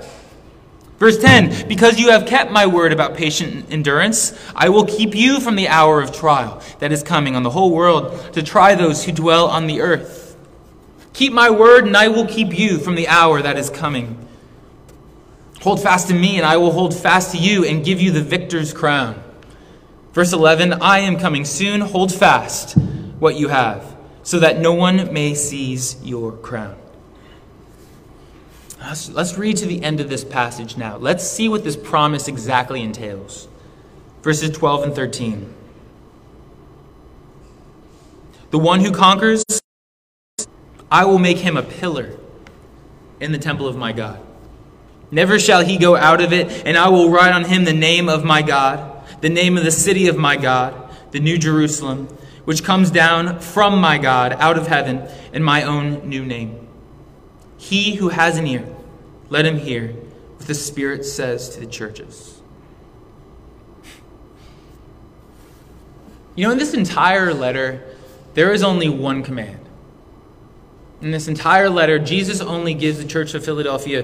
Verse 0.98 1.18
10 1.18 1.68
Because 1.68 2.00
you 2.00 2.12
have 2.12 2.26
kept 2.26 2.52
my 2.52 2.66
word 2.66 2.92
about 2.92 3.16
patient 3.16 3.68
endurance, 3.72 4.38
I 4.56 4.70
will 4.70 4.86
keep 4.86 5.16
you 5.16 5.40
from 5.40 5.56
the 5.56 5.68
hour 5.68 6.02
of 6.02 6.12
trial 6.12 6.62
that 6.80 6.92
is 6.92 7.04
coming 7.04 7.36
on 7.36 7.44
the 7.44 7.50
whole 7.52 7.72
world 7.72 8.34
to 8.34 8.44
try 8.44 8.76
those 8.76 9.04
who 9.06 9.12
dwell 9.12 9.48
on 9.48 9.68
the 9.68 9.82
earth. 9.82 10.36
Keep 11.14 11.34
my 11.34 11.50
word, 11.50 11.86
and 11.86 11.98
I 11.98 12.10
will 12.10 12.28
keep 12.28 12.58
you 12.58 12.78
from 12.78 12.96
the 12.96 13.08
hour 13.08 13.42
that 13.42 13.58
is 13.58 13.70
coming. 13.70 14.28
Hold 15.62 15.82
fast 15.82 16.08
to 16.10 16.14
me, 16.14 16.38
and 16.38 16.46
I 16.46 16.58
will 16.58 16.72
hold 16.72 16.96
fast 16.96 17.32
to 17.32 17.38
you 17.38 17.66
and 17.66 17.84
give 17.84 18.00
you 18.00 18.12
the 18.12 18.22
victor's 18.22 18.74
crown. 18.74 19.22
Verse 20.14 20.34
11 20.34 20.74
I 20.74 21.00
am 21.00 21.18
coming 21.18 21.46
soon. 21.46 21.82
Hold 21.82 22.14
fast 22.14 22.78
what 23.20 23.36
you 23.36 23.48
have, 23.48 23.98
so 24.24 24.40
that 24.40 24.60
no 24.60 24.74
one 24.74 25.12
may 25.12 25.34
seize 25.34 25.98
your 26.04 26.32
crown. 26.32 26.78
Let's, 28.88 29.10
let's 29.10 29.38
read 29.38 29.58
to 29.58 29.66
the 29.66 29.84
end 29.84 30.00
of 30.00 30.08
this 30.08 30.24
passage 30.24 30.78
now. 30.78 30.96
Let's 30.96 31.30
see 31.30 31.50
what 31.50 31.66
this 31.66 31.76
promise 31.76 32.30
exactly 32.30 32.82
entails. 32.82 33.50
Verses 34.22 34.50
12 34.52 34.84
and 34.84 34.96
13. 34.96 35.54
The 38.52 38.60
one 38.60 38.80
who 38.80 38.94
conquers, 38.94 39.44
I 40.90 41.04
will 41.04 41.20
make 41.20 41.40
him 41.40 41.58
a 41.58 41.64
pillar 41.64 42.18
in 43.20 43.34
the 43.34 43.38
temple 43.38 43.68
of 43.68 43.76
my 43.76 43.92
God. 43.92 44.22
Never 45.12 45.38
shall 45.38 45.66
he 45.66 45.78
go 45.78 45.98
out 45.98 46.22
of 46.22 46.32
it, 46.32 46.66
and 46.66 46.78
I 46.78 46.88
will 46.88 47.10
write 47.10 47.34
on 47.34 47.44
him 47.44 47.66
the 47.66 47.74
name 47.74 48.08
of 48.08 48.24
my 48.24 48.42
God, 48.42 49.04
the 49.20 49.28
name 49.28 49.58
of 49.58 49.66
the 49.66 49.72
city 49.72 50.08
of 50.08 50.16
my 50.16 50.38
God, 50.38 50.96
the 51.12 51.20
new 51.20 51.38
Jerusalem, 51.38 52.08
which 52.46 52.64
comes 52.64 52.90
down 52.90 53.42
from 53.42 53.82
my 53.82 53.98
God 53.98 54.32
out 54.40 54.58
of 54.58 54.68
heaven, 54.68 55.06
and 55.34 55.44
my 55.44 55.64
own 55.64 56.08
new 56.08 56.26
name. 56.26 56.66
He 57.58 57.96
who 57.96 58.10
has 58.10 58.38
an 58.38 58.48
ear, 58.48 58.66
let 59.30 59.46
him 59.46 59.58
hear 59.58 59.90
what 59.90 60.48
the 60.48 60.56
Spirit 60.56 61.06
says 61.06 61.50
to 61.50 61.60
the 61.60 61.66
churches. 61.66 62.42
You 66.36 66.46
know, 66.46 66.52
in 66.52 66.60
this 66.60 66.74
entire 66.74 67.34
letter, 67.34 67.84
there 68.36 68.54
is 68.54 68.64
only 68.64 68.90
one 68.90 69.24
command. 69.24 69.60
In 71.02 71.12
this 71.12 71.28
entire 71.28 71.70
letter, 71.70 71.98
Jesus 71.98 72.42
only 72.42 72.76
gives 72.76 73.00
the 73.00 73.06
church 73.08 73.34
of 73.34 73.44
Philadelphia 73.44 74.04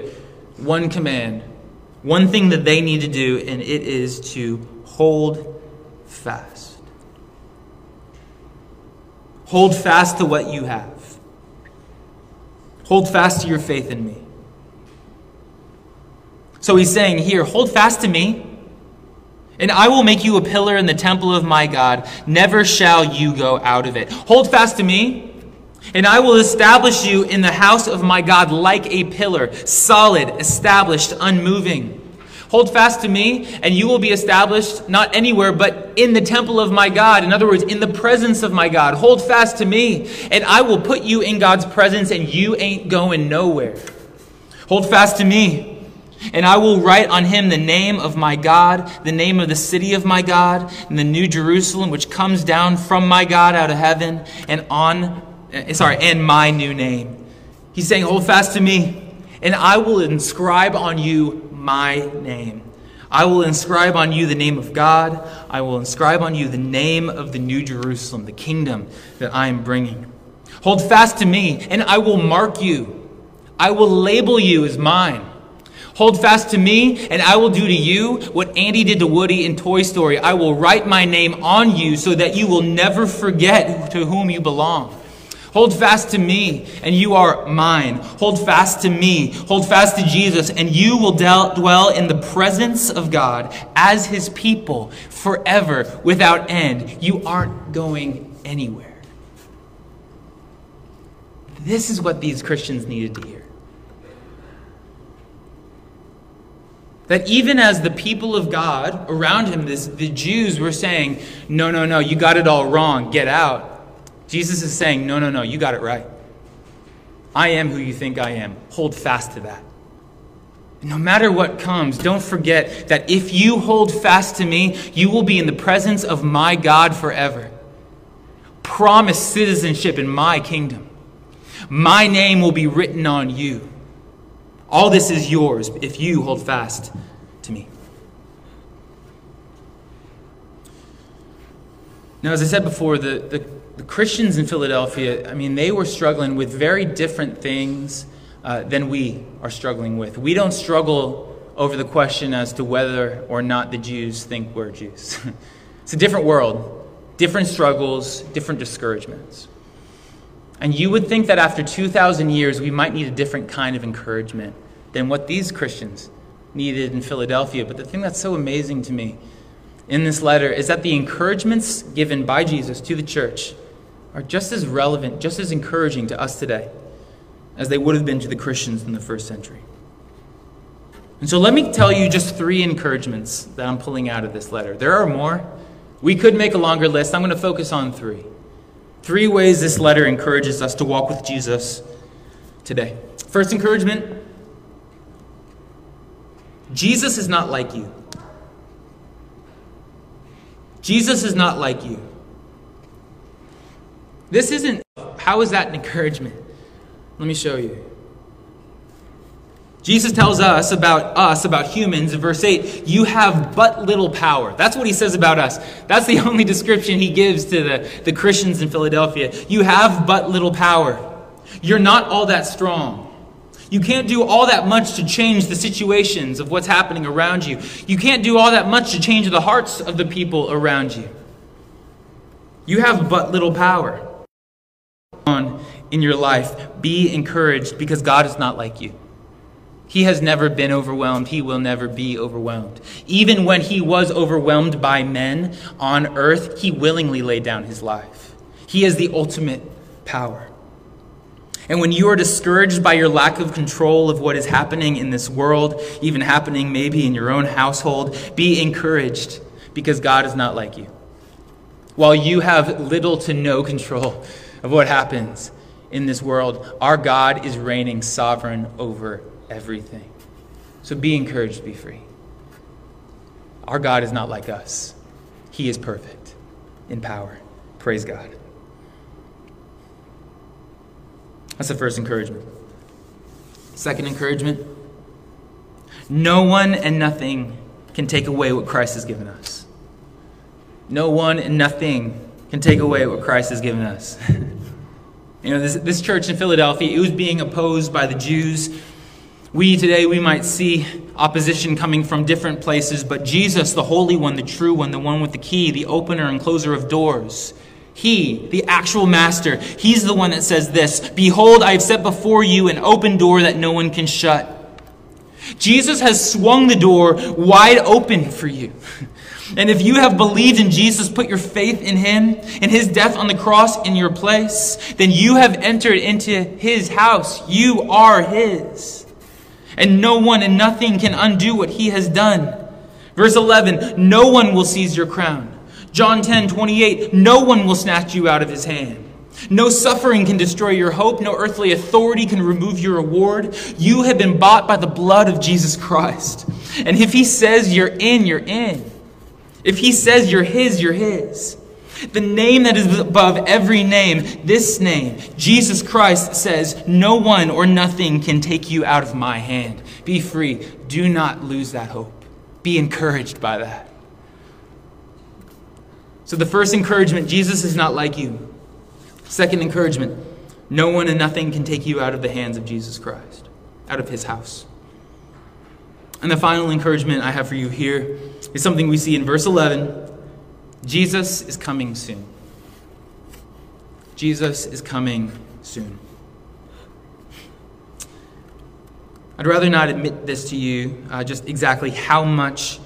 one 0.56 0.88
command, 0.88 1.42
one 2.02 2.28
thing 2.28 2.48
that 2.48 2.64
they 2.64 2.80
need 2.80 3.00
to 3.02 3.08
do, 3.08 3.38
and 3.38 3.62
it 3.62 3.82
is 3.82 4.32
to 4.32 4.66
hold 4.84 5.62
fast. 6.06 6.78
Hold 9.46 9.76
fast 9.76 10.18
to 10.18 10.24
what 10.24 10.48
you 10.52 10.64
have. 10.64 11.18
Hold 12.86 13.08
fast 13.08 13.42
to 13.42 13.48
your 13.48 13.60
faith 13.60 13.90
in 13.90 14.04
me. 14.04 14.23
So 16.64 16.76
he's 16.76 16.90
saying 16.90 17.18
here, 17.18 17.44
hold 17.44 17.70
fast 17.70 18.00
to 18.00 18.08
me, 18.08 18.42
and 19.58 19.70
I 19.70 19.88
will 19.88 20.02
make 20.02 20.24
you 20.24 20.38
a 20.38 20.40
pillar 20.40 20.78
in 20.78 20.86
the 20.86 20.94
temple 20.94 21.34
of 21.34 21.44
my 21.44 21.66
God. 21.66 22.08
Never 22.26 22.64
shall 22.64 23.04
you 23.04 23.36
go 23.36 23.58
out 23.58 23.86
of 23.86 23.98
it. 23.98 24.10
Hold 24.10 24.50
fast 24.50 24.78
to 24.78 24.82
me, 24.82 25.30
and 25.92 26.06
I 26.06 26.20
will 26.20 26.36
establish 26.36 27.04
you 27.04 27.24
in 27.24 27.42
the 27.42 27.52
house 27.52 27.86
of 27.86 28.02
my 28.02 28.22
God 28.22 28.50
like 28.50 28.86
a 28.86 29.04
pillar, 29.04 29.54
solid, 29.54 30.40
established, 30.40 31.12
unmoving. 31.20 32.00
Hold 32.48 32.72
fast 32.72 33.02
to 33.02 33.08
me, 33.08 33.58
and 33.62 33.74
you 33.74 33.86
will 33.86 33.98
be 33.98 34.08
established 34.08 34.88
not 34.88 35.14
anywhere, 35.14 35.52
but 35.52 35.92
in 35.96 36.14
the 36.14 36.22
temple 36.22 36.58
of 36.58 36.72
my 36.72 36.88
God. 36.88 37.24
In 37.24 37.32
other 37.34 37.46
words, 37.46 37.62
in 37.64 37.78
the 37.78 37.88
presence 37.88 38.42
of 38.42 38.54
my 38.54 38.70
God. 38.70 38.94
Hold 38.94 39.20
fast 39.20 39.58
to 39.58 39.66
me, 39.66 40.10
and 40.30 40.42
I 40.44 40.62
will 40.62 40.80
put 40.80 41.02
you 41.02 41.20
in 41.20 41.38
God's 41.38 41.66
presence, 41.66 42.10
and 42.10 42.26
you 42.26 42.56
ain't 42.56 42.88
going 42.88 43.28
nowhere. 43.28 43.76
Hold 44.70 44.88
fast 44.88 45.18
to 45.18 45.26
me, 45.26 45.73
and 46.32 46.46
I 46.46 46.56
will 46.56 46.80
write 46.80 47.08
on 47.08 47.24
him 47.24 47.48
the 47.48 47.56
name 47.56 47.98
of 47.98 48.16
my 48.16 48.36
God, 48.36 48.90
the 49.04 49.12
name 49.12 49.40
of 49.40 49.48
the 49.48 49.56
city 49.56 49.94
of 49.94 50.04
my 50.04 50.22
God, 50.22 50.72
and 50.88 50.98
the 50.98 51.04
new 51.04 51.28
Jerusalem, 51.28 51.90
which 51.90 52.10
comes 52.10 52.44
down 52.44 52.76
from 52.76 53.06
my 53.06 53.24
God 53.24 53.54
out 53.54 53.70
of 53.70 53.76
heaven, 53.76 54.24
and 54.48 54.64
on, 54.70 55.22
eh, 55.52 55.72
sorry, 55.72 55.96
and 55.98 56.24
my 56.24 56.50
new 56.50 56.72
name. 56.72 57.24
He's 57.72 57.88
saying, 57.88 58.04
Hold 58.04 58.24
fast 58.24 58.54
to 58.54 58.60
me, 58.60 59.12
and 59.42 59.54
I 59.54 59.78
will 59.78 60.00
inscribe 60.00 60.74
on 60.74 60.98
you 60.98 61.48
my 61.52 61.96
name. 62.22 62.62
I 63.10 63.26
will 63.26 63.42
inscribe 63.42 63.94
on 63.94 64.10
you 64.10 64.26
the 64.26 64.34
name 64.34 64.58
of 64.58 64.72
God. 64.72 65.28
I 65.48 65.60
will 65.60 65.78
inscribe 65.78 66.20
on 66.20 66.34
you 66.34 66.48
the 66.48 66.58
name 66.58 67.08
of 67.08 67.32
the 67.32 67.38
New 67.38 67.62
Jerusalem, 67.62 68.24
the 68.24 68.32
kingdom 68.32 68.88
that 69.18 69.32
I 69.32 69.46
am 69.48 69.62
bringing. 69.62 70.10
Hold 70.62 70.82
fast 70.82 71.18
to 71.18 71.26
me, 71.26 71.64
and 71.70 71.82
I 71.82 71.98
will 71.98 72.16
mark 72.16 72.60
you. 72.62 73.08
I 73.58 73.70
will 73.70 73.90
label 73.90 74.40
you 74.40 74.64
as 74.64 74.76
mine. 74.78 75.24
Hold 75.94 76.20
fast 76.20 76.50
to 76.50 76.58
me, 76.58 77.06
and 77.08 77.22
I 77.22 77.36
will 77.36 77.50
do 77.50 77.66
to 77.66 77.72
you 77.72 78.16
what 78.32 78.56
Andy 78.56 78.82
did 78.82 78.98
to 78.98 79.06
Woody 79.06 79.44
in 79.44 79.54
Toy 79.54 79.82
Story. 79.82 80.18
I 80.18 80.32
will 80.32 80.54
write 80.54 80.88
my 80.88 81.04
name 81.04 81.44
on 81.44 81.76
you 81.76 81.96
so 81.96 82.16
that 82.16 82.34
you 82.34 82.48
will 82.48 82.62
never 82.62 83.06
forget 83.06 83.92
to 83.92 84.04
whom 84.04 84.28
you 84.28 84.40
belong. 84.40 85.00
Hold 85.52 85.72
fast 85.72 86.10
to 86.10 86.18
me, 86.18 86.66
and 86.82 86.96
you 86.96 87.14
are 87.14 87.46
mine. 87.46 88.00
Hold 88.18 88.44
fast 88.44 88.82
to 88.82 88.90
me. 88.90 89.30
Hold 89.46 89.68
fast 89.68 89.96
to 89.96 90.04
Jesus, 90.04 90.50
and 90.50 90.74
you 90.74 90.98
will 90.98 91.12
dwell 91.12 91.90
in 91.90 92.08
the 92.08 92.20
presence 92.32 92.90
of 92.90 93.12
God 93.12 93.54
as 93.76 94.06
his 94.06 94.28
people 94.30 94.90
forever 95.10 96.00
without 96.02 96.50
end. 96.50 97.00
You 97.00 97.22
aren't 97.22 97.72
going 97.72 98.34
anywhere. 98.44 99.00
This 101.60 101.88
is 101.88 102.02
what 102.02 102.20
these 102.20 102.42
Christians 102.42 102.88
needed 102.88 103.14
to 103.14 103.28
hear. 103.28 103.43
That 107.08 107.28
even 107.28 107.58
as 107.58 107.82
the 107.82 107.90
people 107.90 108.34
of 108.34 108.50
God 108.50 109.10
around 109.10 109.46
him, 109.46 109.66
this, 109.66 109.86
the 109.86 110.08
Jews 110.08 110.58
were 110.58 110.72
saying, 110.72 111.18
No, 111.48 111.70
no, 111.70 111.84
no, 111.84 111.98
you 111.98 112.16
got 112.16 112.36
it 112.36 112.48
all 112.48 112.68
wrong, 112.68 113.10
get 113.10 113.28
out. 113.28 113.70
Jesus 114.28 114.62
is 114.62 114.72
saying, 114.72 115.06
No, 115.06 115.18
no, 115.18 115.30
no, 115.30 115.42
you 115.42 115.58
got 115.58 115.74
it 115.74 115.82
right. 115.82 116.06
I 117.34 117.48
am 117.48 117.68
who 117.70 117.78
you 117.78 117.92
think 117.92 118.18
I 118.18 118.30
am. 118.30 118.56
Hold 118.70 118.94
fast 118.94 119.32
to 119.32 119.40
that. 119.40 119.62
No 120.82 120.98
matter 120.98 121.32
what 121.32 121.58
comes, 121.58 121.96
don't 121.98 122.22
forget 122.22 122.88
that 122.88 123.10
if 123.10 123.32
you 123.32 123.58
hold 123.58 123.92
fast 123.92 124.36
to 124.36 124.44
me, 124.44 124.78
you 124.92 125.10
will 125.10 125.22
be 125.22 125.38
in 125.38 125.46
the 125.46 125.52
presence 125.52 126.04
of 126.04 126.22
my 126.22 126.56
God 126.56 126.94
forever. 126.94 127.50
Promise 128.62 129.18
citizenship 129.18 129.98
in 129.98 130.06
my 130.06 130.40
kingdom. 130.40 130.88
My 131.70 132.06
name 132.06 132.40
will 132.40 132.52
be 132.52 132.66
written 132.66 133.06
on 133.06 133.30
you. 133.30 133.68
All 134.74 134.90
this 134.90 135.08
is 135.08 135.30
yours 135.30 135.70
if 135.82 136.00
you 136.00 136.22
hold 136.22 136.42
fast 136.42 136.92
to 137.42 137.52
me. 137.52 137.68
Now, 142.24 142.32
as 142.32 142.42
I 142.42 142.46
said 142.46 142.64
before, 142.64 142.98
the, 142.98 143.20
the, 143.20 143.46
the 143.76 143.84
Christians 143.84 144.36
in 144.36 144.48
Philadelphia, 144.48 145.30
I 145.30 145.34
mean, 145.34 145.54
they 145.54 145.70
were 145.70 145.84
struggling 145.84 146.34
with 146.34 146.52
very 146.52 146.84
different 146.84 147.40
things 147.40 148.04
uh, 148.42 148.64
than 148.64 148.88
we 148.88 149.22
are 149.42 149.50
struggling 149.50 149.96
with. 149.96 150.18
We 150.18 150.34
don't 150.34 150.52
struggle 150.52 151.40
over 151.54 151.76
the 151.76 151.84
question 151.84 152.34
as 152.34 152.52
to 152.54 152.64
whether 152.64 153.24
or 153.28 153.42
not 153.42 153.70
the 153.70 153.78
Jews 153.78 154.24
think 154.24 154.56
we're 154.56 154.72
Jews. 154.72 155.20
it's 155.84 155.92
a 155.92 155.96
different 155.96 156.26
world, 156.26 156.84
different 157.16 157.46
struggles, 157.46 158.22
different 158.22 158.58
discouragements. 158.58 159.46
And 160.60 160.74
you 160.74 160.90
would 160.90 161.06
think 161.06 161.28
that 161.28 161.38
after 161.38 161.62
2,000 161.62 162.30
years, 162.30 162.60
we 162.60 162.72
might 162.72 162.92
need 162.92 163.06
a 163.06 163.12
different 163.12 163.48
kind 163.48 163.76
of 163.76 163.84
encouragement 163.84 164.56
than 164.94 165.08
what 165.10 165.26
these 165.26 165.52
Christians 165.52 166.08
needed 166.54 166.92
in 166.92 167.02
Philadelphia. 167.02 167.64
But 167.66 167.76
the 167.76 167.84
thing 167.84 168.00
that's 168.00 168.18
so 168.18 168.34
amazing 168.34 168.80
to 168.82 168.92
me 168.92 169.18
in 169.88 170.04
this 170.04 170.22
letter 170.22 170.50
is 170.50 170.68
that 170.68 170.82
the 170.82 170.94
encouragements 170.94 171.82
given 171.82 172.24
by 172.24 172.44
Jesus 172.44 172.80
to 172.80 172.96
the 172.96 173.02
church 173.02 173.54
are 174.14 174.22
just 174.22 174.52
as 174.52 174.66
relevant, 174.66 175.20
just 175.20 175.38
as 175.38 175.52
encouraging 175.52 176.06
to 176.06 176.18
us 176.18 176.38
today 176.38 176.70
as 177.56 177.68
they 177.68 177.78
would 177.78 177.94
have 177.94 178.04
been 178.04 178.20
to 178.20 178.28
the 178.28 178.36
Christians 178.36 178.82
in 178.82 178.92
the 178.92 179.00
first 179.00 179.28
century. 179.28 179.60
And 181.20 181.28
so 181.28 181.38
let 181.38 181.54
me 181.54 181.72
tell 181.72 181.92
you 181.92 182.08
just 182.08 182.36
three 182.36 182.62
encouragements 182.62 183.44
that 183.56 183.66
I'm 183.66 183.78
pulling 183.78 184.08
out 184.08 184.24
of 184.24 184.32
this 184.32 184.50
letter. 184.50 184.76
There 184.76 184.94
are 184.94 185.06
more. 185.06 185.44
We 186.02 186.16
could 186.16 186.34
make 186.34 186.54
a 186.54 186.58
longer 186.58 186.88
list. 186.88 187.14
I'm 187.14 187.20
going 187.20 187.30
to 187.30 187.36
focus 187.36 187.72
on 187.72 187.92
three. 187.92 188.24
Three 189.02 189.26
ways 189.26 189.60
this 189.60 189.78
letter 189.78 190.06
encourages 190.06 190.62
us 190.62 190.74
to 190.76 190.84
walk 190.84 191.08
with 191.08 191.24
Jesus 191.24 191.82
today. 192.64 192.96
First 193.28 193.52
encouragement 193.52 194.23
Jesus 196.74 197.16
is 197.16 197.28
not 197.28 197.50
like 197.50 197.74
you. 197.74 197.92
Jesus 200.82 201.24
is 201.24 201.34
not 201.34 201.58
like 201.58 201.84
you. 201.84 201.98
This 204.30 204.50
isn't, 204.50 204.82
how 205.18 205.40
is 205.40 205.50
that 205.50 205.68
an 205.68 205.74
encouragement? 205.74 206.34
Let 207.18 207.26
me 207.26 207.34
show 207.34 207.56
you. 207.56 207.82
Jesus 209.82 210.12
tells 210.12 210.40
us 210.40 210.72
about 210.72 211.16
us, 211.16 211.44
about 211.44 211.66
humans, 211.66 212.14
in 212.14 212.20
verse 212.20 212.42
8, 212.42 212.88
you 212.88 213.04
have 213.04 213.54
but 213.54 213.84
little 213.84 214.08
power. 214.08 214.54
That's 214.56 214.76
what 214.76 214.86
he 214.86 214.94
says 214.94 215.14
about 215.14 215.38
us. 215.38 215.58
That's 215.86 216.06
the 216.06 216.18
only 216.28 216.42
description 216.42 216.98
he 216.98 217.10
gives 217.10 217.44
to 217.46 217.62
the, 217.62 217.90
the 218.04 218.12
Christians 218.12 218.62
in 218.62 218.70
Philadelphia. 218.70 219.32
You 219.46 219.62
have 219.62 220.06
but 220.06 220.30
little 220.30 220.52
power. 220.52 220.98
You're 221.62 221.78
not 221.78 222.08
all 222.08 222.26
that 222.26 222.46
strong. 222.46 223.03
You 223.74 223.80
can't 223.80 224.06
do 224.06 224.22
all 224.22 224.46
that 224.46 224.68
much 224.68 224.94
to 224.94 225.04
change 225.04 225.48
the 225.48 225.56
situations 225.56 226.38
of 226.38 226.48
what's 226.48 226.68
happening 226.68 227.06
around 227.06 227.44
you. 227.44 227.58
You 227.88 227.98
can't 227.98 228.22
do 228.22 228.38
all 228.38 228.52
that 228.52 228.68
much 228.68 228.92
to 228.92 229.00
change 229.00 229.28
the 229.28 229.40
hearts 229.40 229.80
of 229.80 229.96
the 229.96 230.04
people 230.04 230.52
around 230.52 230.94
you. 230.94 231.08
You 232.66 232.82
have 232.82 233.10
but 233.10 233.32
little 233.32 233.52
power 233.52 234.08
on 235.26 235.60
in 235.90 236.02
your 236.02 236.14
life. 236.14 236.54
Be 236.80 237.12
encouraged 237.12 237.76
because 237.76 238.00
God 238.00 238.26
is 238.26 238.38
not 238.38 238.56
like 238.56 238.80
you. 238.80 238.94
He 239.88 240.04
has 240.04 240.22
never 240.22 240.48
been 240.48 240.70
overwhelmed. 240.70 241.26
He 241.26 241.42
will 241.42 241.58
never 241.58 241.88
be 241.88 242.16
overwhelmed. 242.16 242.80
Even 243.08 243.44
when 243.44 243.60
he 243.60 243.80
was 243.80 244.12
overwhelmed 244.12 244.80
by 244.80 245.02
men 245.02 245.56
on 245.80 246.16
earth, 246.16 246.60
he 246.60 246.70
willingly 246.70 247.22
laid 247.22 247.42
down 247.42 247.64
his 247.64 247.82
life. 247.82 248.36
He 248.68 248.84
has 248.84 248.94
the 248.94 249.10
ultimate 249.12 249.62
power. 250.04 250.48
And 251.68 251.80
when 251.80 251.92
you 251.92 252.08
are 252.08 252.16
discouraged 252.16 252.82
by 252.82 252.92
your 252.94 253.08
lack 253.08 253.38
of 253.40 253.54
control 253.54 254.10
of 254.10 254.20
what 254.20 254.36
is 254.36 254.46
happening 254.46 254.96
in 254.96 255.10
this 255.10 255.30
world, 255.30 255.80
even 256.02 256.20
happening 256.20 256.72
maybe 256.72 257.06
in 257.06 257.14
your 257.14 257.30
own 257.30 257.46
household, 257.46 258.16
be 258.34 258.60
encouraged 258.60 259.40
because 259.72 260.00
God 260.00 260.26
is 260.26 260.34
not 260.34 260.54
like 260.54 260.76
you. 260.76 260.86
While 261.96 262.14
you 262.14 262.40
have 262.40 262.80
little 262.80 263.16
to 263.18 263.34
no 263.34 263.62
control 263.62 264.24
of 264.62 264.72
what 264.72 264.88
happens 264.88 265.52
in 265.90 266.06
this 266.06 266.20
world, 266.20 266.76
our 266.80 266.96
God 266.96 267.46
is 267.46 267.56
reigning 267.56 268.02
sovereign 268.02 268.66
over 268.78 269.22
everything. 269.48 270.10
So 270.82 270.96
be 270.96 271.16
encouraged, 271.16 271.64
be 271.64 271.72
free. 271.72 272.00
Our 273.66 273.78
God 273.78 274.02
is 274.02 274.12
not 274.12 274.28
like 274.28 274.48
us, 274.48 274.94
He 275.50 275.68
is 275.68 275.78
perfect 275.78 276.34
in 276.90 277.00
power. 277.00 277.38
Praise 277.78 278.04
God. 278.04 278.30
That's 281.56 281.68
the 281.68 281.74
first 281.74 281.98
encouragement. 281.98 282.44
Second 283.74 284.06
encouragement 284.06 284.66
no 286.08 286.42
one 286.42 286.74
and 286.74 286.98
nothing 286.98 287.56
can 287.94 288.06
take 288.06 288.26
away 288.26 288.52
what 288.52 288.66
Christ 288.66 288.94
has 288.94 289.04
given 289.04 289.26
us. 289.26 289.64
No 290.88 291.10
one 291.10 291.38
and 291.38 291.56
nothing 291.56 292.20
can 292.50 292.60
take 292.60 292.80
away 292.80 293.06
what 293.06 293.22
Christ 293.22 293.50
has 293.50 293.60
given 293.60 293.82
us. 293.82 294.18
you 294.28 295.50
know, 295.50 295.60
this, 295.60 295.74
this 295.76 296.00
church 296.00 296.28
in 296.28 296.36
Philadelphia, 296.36 296.94
it 296.94 297.00
was 297.00 297.10
being 297.10 297.40
opposed 297.40 297.92
by 297.92 298.06
the 298.06 298.14
Jews. 298.14 298.82
We 299.52 299.76
today, 299.76 300.04
we 300.04 300.20
might 300.20 300.44
see 300.44 300.86
opposition 301.16 301.76
coming 301.76 302.04
from 302.04 302.24
different 302.24 302.60
places, 302.60 303.02
but 303.02 303.24
Jesus, 303.24 303.72
the 303.72 303.84
Holy 303.84 304.16
One, 304.16 304.34
the 304.34 304.42
true 304.42 304.74
one, 304.74 304.90
the 304.90 304.98
one 304.98 305.20
with 305.20 305.32
the 305.32 305.38
key, 305.38 305.70
the 305.70 305.86
opener 305.86 306.28
and 306.28 306.40
closer 306.40 306.74
of 306.74 306.88
doors, 306.88 307.54
He, 307.94 308.48
the 308.48 308.64
actual 308.64 309.06
master, 309.06 309.56
he's 309.56 310.04
the 310.04 310.14
one 310.14 310.32
that 310.32 310.42
says 310.42 310.72
this 310.72 311.08
Behold, 311.10 311.62
I 311.62 311.72
have 311.72 311.82
set 311.82 312.02
before 312.02 312.42
you 312.42 312.68
an 312.68 312.78
open 312.78 313.16
door 313.16 313.42
that 313.42 313.56
no 313.56 313.72
one 313.72 313.90
can 313.90 314.06
shut. 314.06 314.50
Jesus 315.58 316.00
has 316.00 316.32
swung 316.32 316.66
the 316.66 316.76
door 316.76 317.14
wide 317.36 317.78
open 317.78 318.30
for 318.30 318.46
you. 318.46 318.72
And 319.56 319.70
if 319.70 319.82
you 319.82 319.96
have 319.96 320.16
believed 320.16 320.58
in 320.58 320.70
Jesus, 320.70 321.08
put 321.08 321.28
your 321.28 321.38
faith 321.38 321.80
in 321.80 321.96
him, 321.96 322.34
in 322.34 322.70
his 322.70 322.88
death 322.88 323.16
on 323.16 323.28
the 323.28 323.36
cross 323.36 323.86
in 323.86 323.94
your 323.94 324.10
place, 324.10 324.94
then 324.94 325.10
you 325.10 325.36
have 325.36 325.54
entered 325.56 325.98
into 325.98 326.42
his 326.42 326.88
house. 326.88 327.46
You 327.48 327.82
are 327.82 328.22
his. 328.22 329.06
And 329.76 330.00
no 330.00 330.18
one 330.18 330.42
and 330.42 330.58
nothing 330.58 330.98
can 330.98 331.14
undo 331.14 331.54
what 331.54 331.70
he 331.70 331.90
has 331.90 332.08
done. 332.08 332.56
Verse 333.14 333.36
11 333.36 334.08
No 334.08 334.28
one 334.28 334.54
will 334.54 334.64
seize 334.64 334.96
your 334.96 335.06
crown. 335.06 335.53
John 335.94 336.22
10 336.22 336.48
28 336.48 337.14
No 337.14 337.44
one 337.44 337.66
will 337.66 337.76
snatch 337.76 338.16
you 338.16 338.28
out 338.28 338.42
of 338.42 338.50
his 338.50 338.64
hand. 338.64 339.00
No 339.48 339.68
suffering 339.68 340.26
can 340.26 340.36
destroy 340.36 340.70
your 340.70 340.90
hope. 340.90 341.20
No 341.20 341.36
earthly 341.36 341.70
authority 341.70 342.26
can 342.26 342.42
remove 342.42 342.80
your 342.80 342.96
reward. 342.96 343.56
You 343.78 344.02
have 344.02 344.18
been 344.18 344.38
bought 344.38 344.66
by 344.66 344.76
the 344.76 344.88
blood 344.88 345.28
of 345.28 345.40
Jesus 345.40 345.76
Christ. 345.76 346.48
And 346.78 346.98
if 346.98 347.12
he 347.12 347.22
says 347.24 347.74
you're 347.74 347.86
in, 347.86 348.26
you're 348.26 348.40
in. 348.40 348.90
If 349.62 349.78
he 349.78 349.92
says 349.92 350.32
you're 350.32 350.42
his, 350.42 350.82
you're 350.82 350.92
his. 350.92 351.56
The 352.12 352.20
name 352.20 352.64
that 352.64 352.76
is 352.76 352.98
above 352.98 353.36
every 353.46 353.84
name, 353.84 354.44
this 354.44 354.80
name, 354.80 355.20
Jesus 355.36 355.80
Christ 355.80 356.34
says, 356.34 356.82
No 356.88 357.16
one 357.16 357.50
or 357.50 357.66
nothing 357.66 358.20
can 358.20 358.40
take 358.40 358.68
you 358.68 358.84
out 358.84 359.04
of 359.04 359.14
my 359.14 359.38
hand. 359.38 359.80
Be 360.04 360.20
free. 360.20 360.68
Do 360.88 361.08
not 361.08 361.44
lose 361.44 361.70
that 361.70 361.90
hope. 361.90 362.24
Be 362.64 362.78
encouraged 362.78 363.40
by 363.40 363.58
that. 363.58 363.93
So, 366.34 366.38
the 366.38 366.46
first 366.46 366.74
encouragement 366.74 367.28
Jesus 367.28 367.62
is 367.62 367.76
not 367.76 367.94
like 367.94 368.18
you. 368.18 368.52
Second 369.22 369.62
encouragement 369.62 370.18
no 370.68 370.88
one 370.88 371.06
and 371.06 371.16
nothing 371.16 371.52
can 371.52 371.62
take 371.62 371.86
you 371.86 372.00
out 372.00 372.12
of 372.12 372.22
the 372.22 372.28
hands 372.28 372.56
of 372.56 372.64
Jesus 372.64 372.98
Christ, 372.98 373.48
out 373.88 374.00
of 374.00 374.08
his 374.08 374.24
house. 374.24 374.66
And 376.22 376.32
the 376.32 376.36
final 376.36 376.72
encouragement 376.72 377.22
I 377.22 377.30
have 377.30 377.46
for 377.46 377.54
you 377.54 377.68
here 377.68 378.18
is 378.52 378.64
something 378.64 378.88
we 378.88 378.96
see 378.96 379.14
in 379.14 379.24
verse 379.24 379.46
11 379.46 380.10
Jesus 380.84 381.40
is 381.42 381.56
coming 381.56 381.94
soon. 381.94 382.26
Jesus 384.16 384.66
is 384.66 384.82
coming 384.82 385.30
soon. 385.62 386.00
I'd 389.38 389.46
rather 389.46 389.70
not 389.70 389.88
admit 389.88 390.26
this 390.26 390.50
to 390.50 390.56
you, 390.56 391.06
uh, 391.12 391.22
just 391.22 391.48
exactly 391.48 391.90
how 391.90 392.24
much 392.24 392.80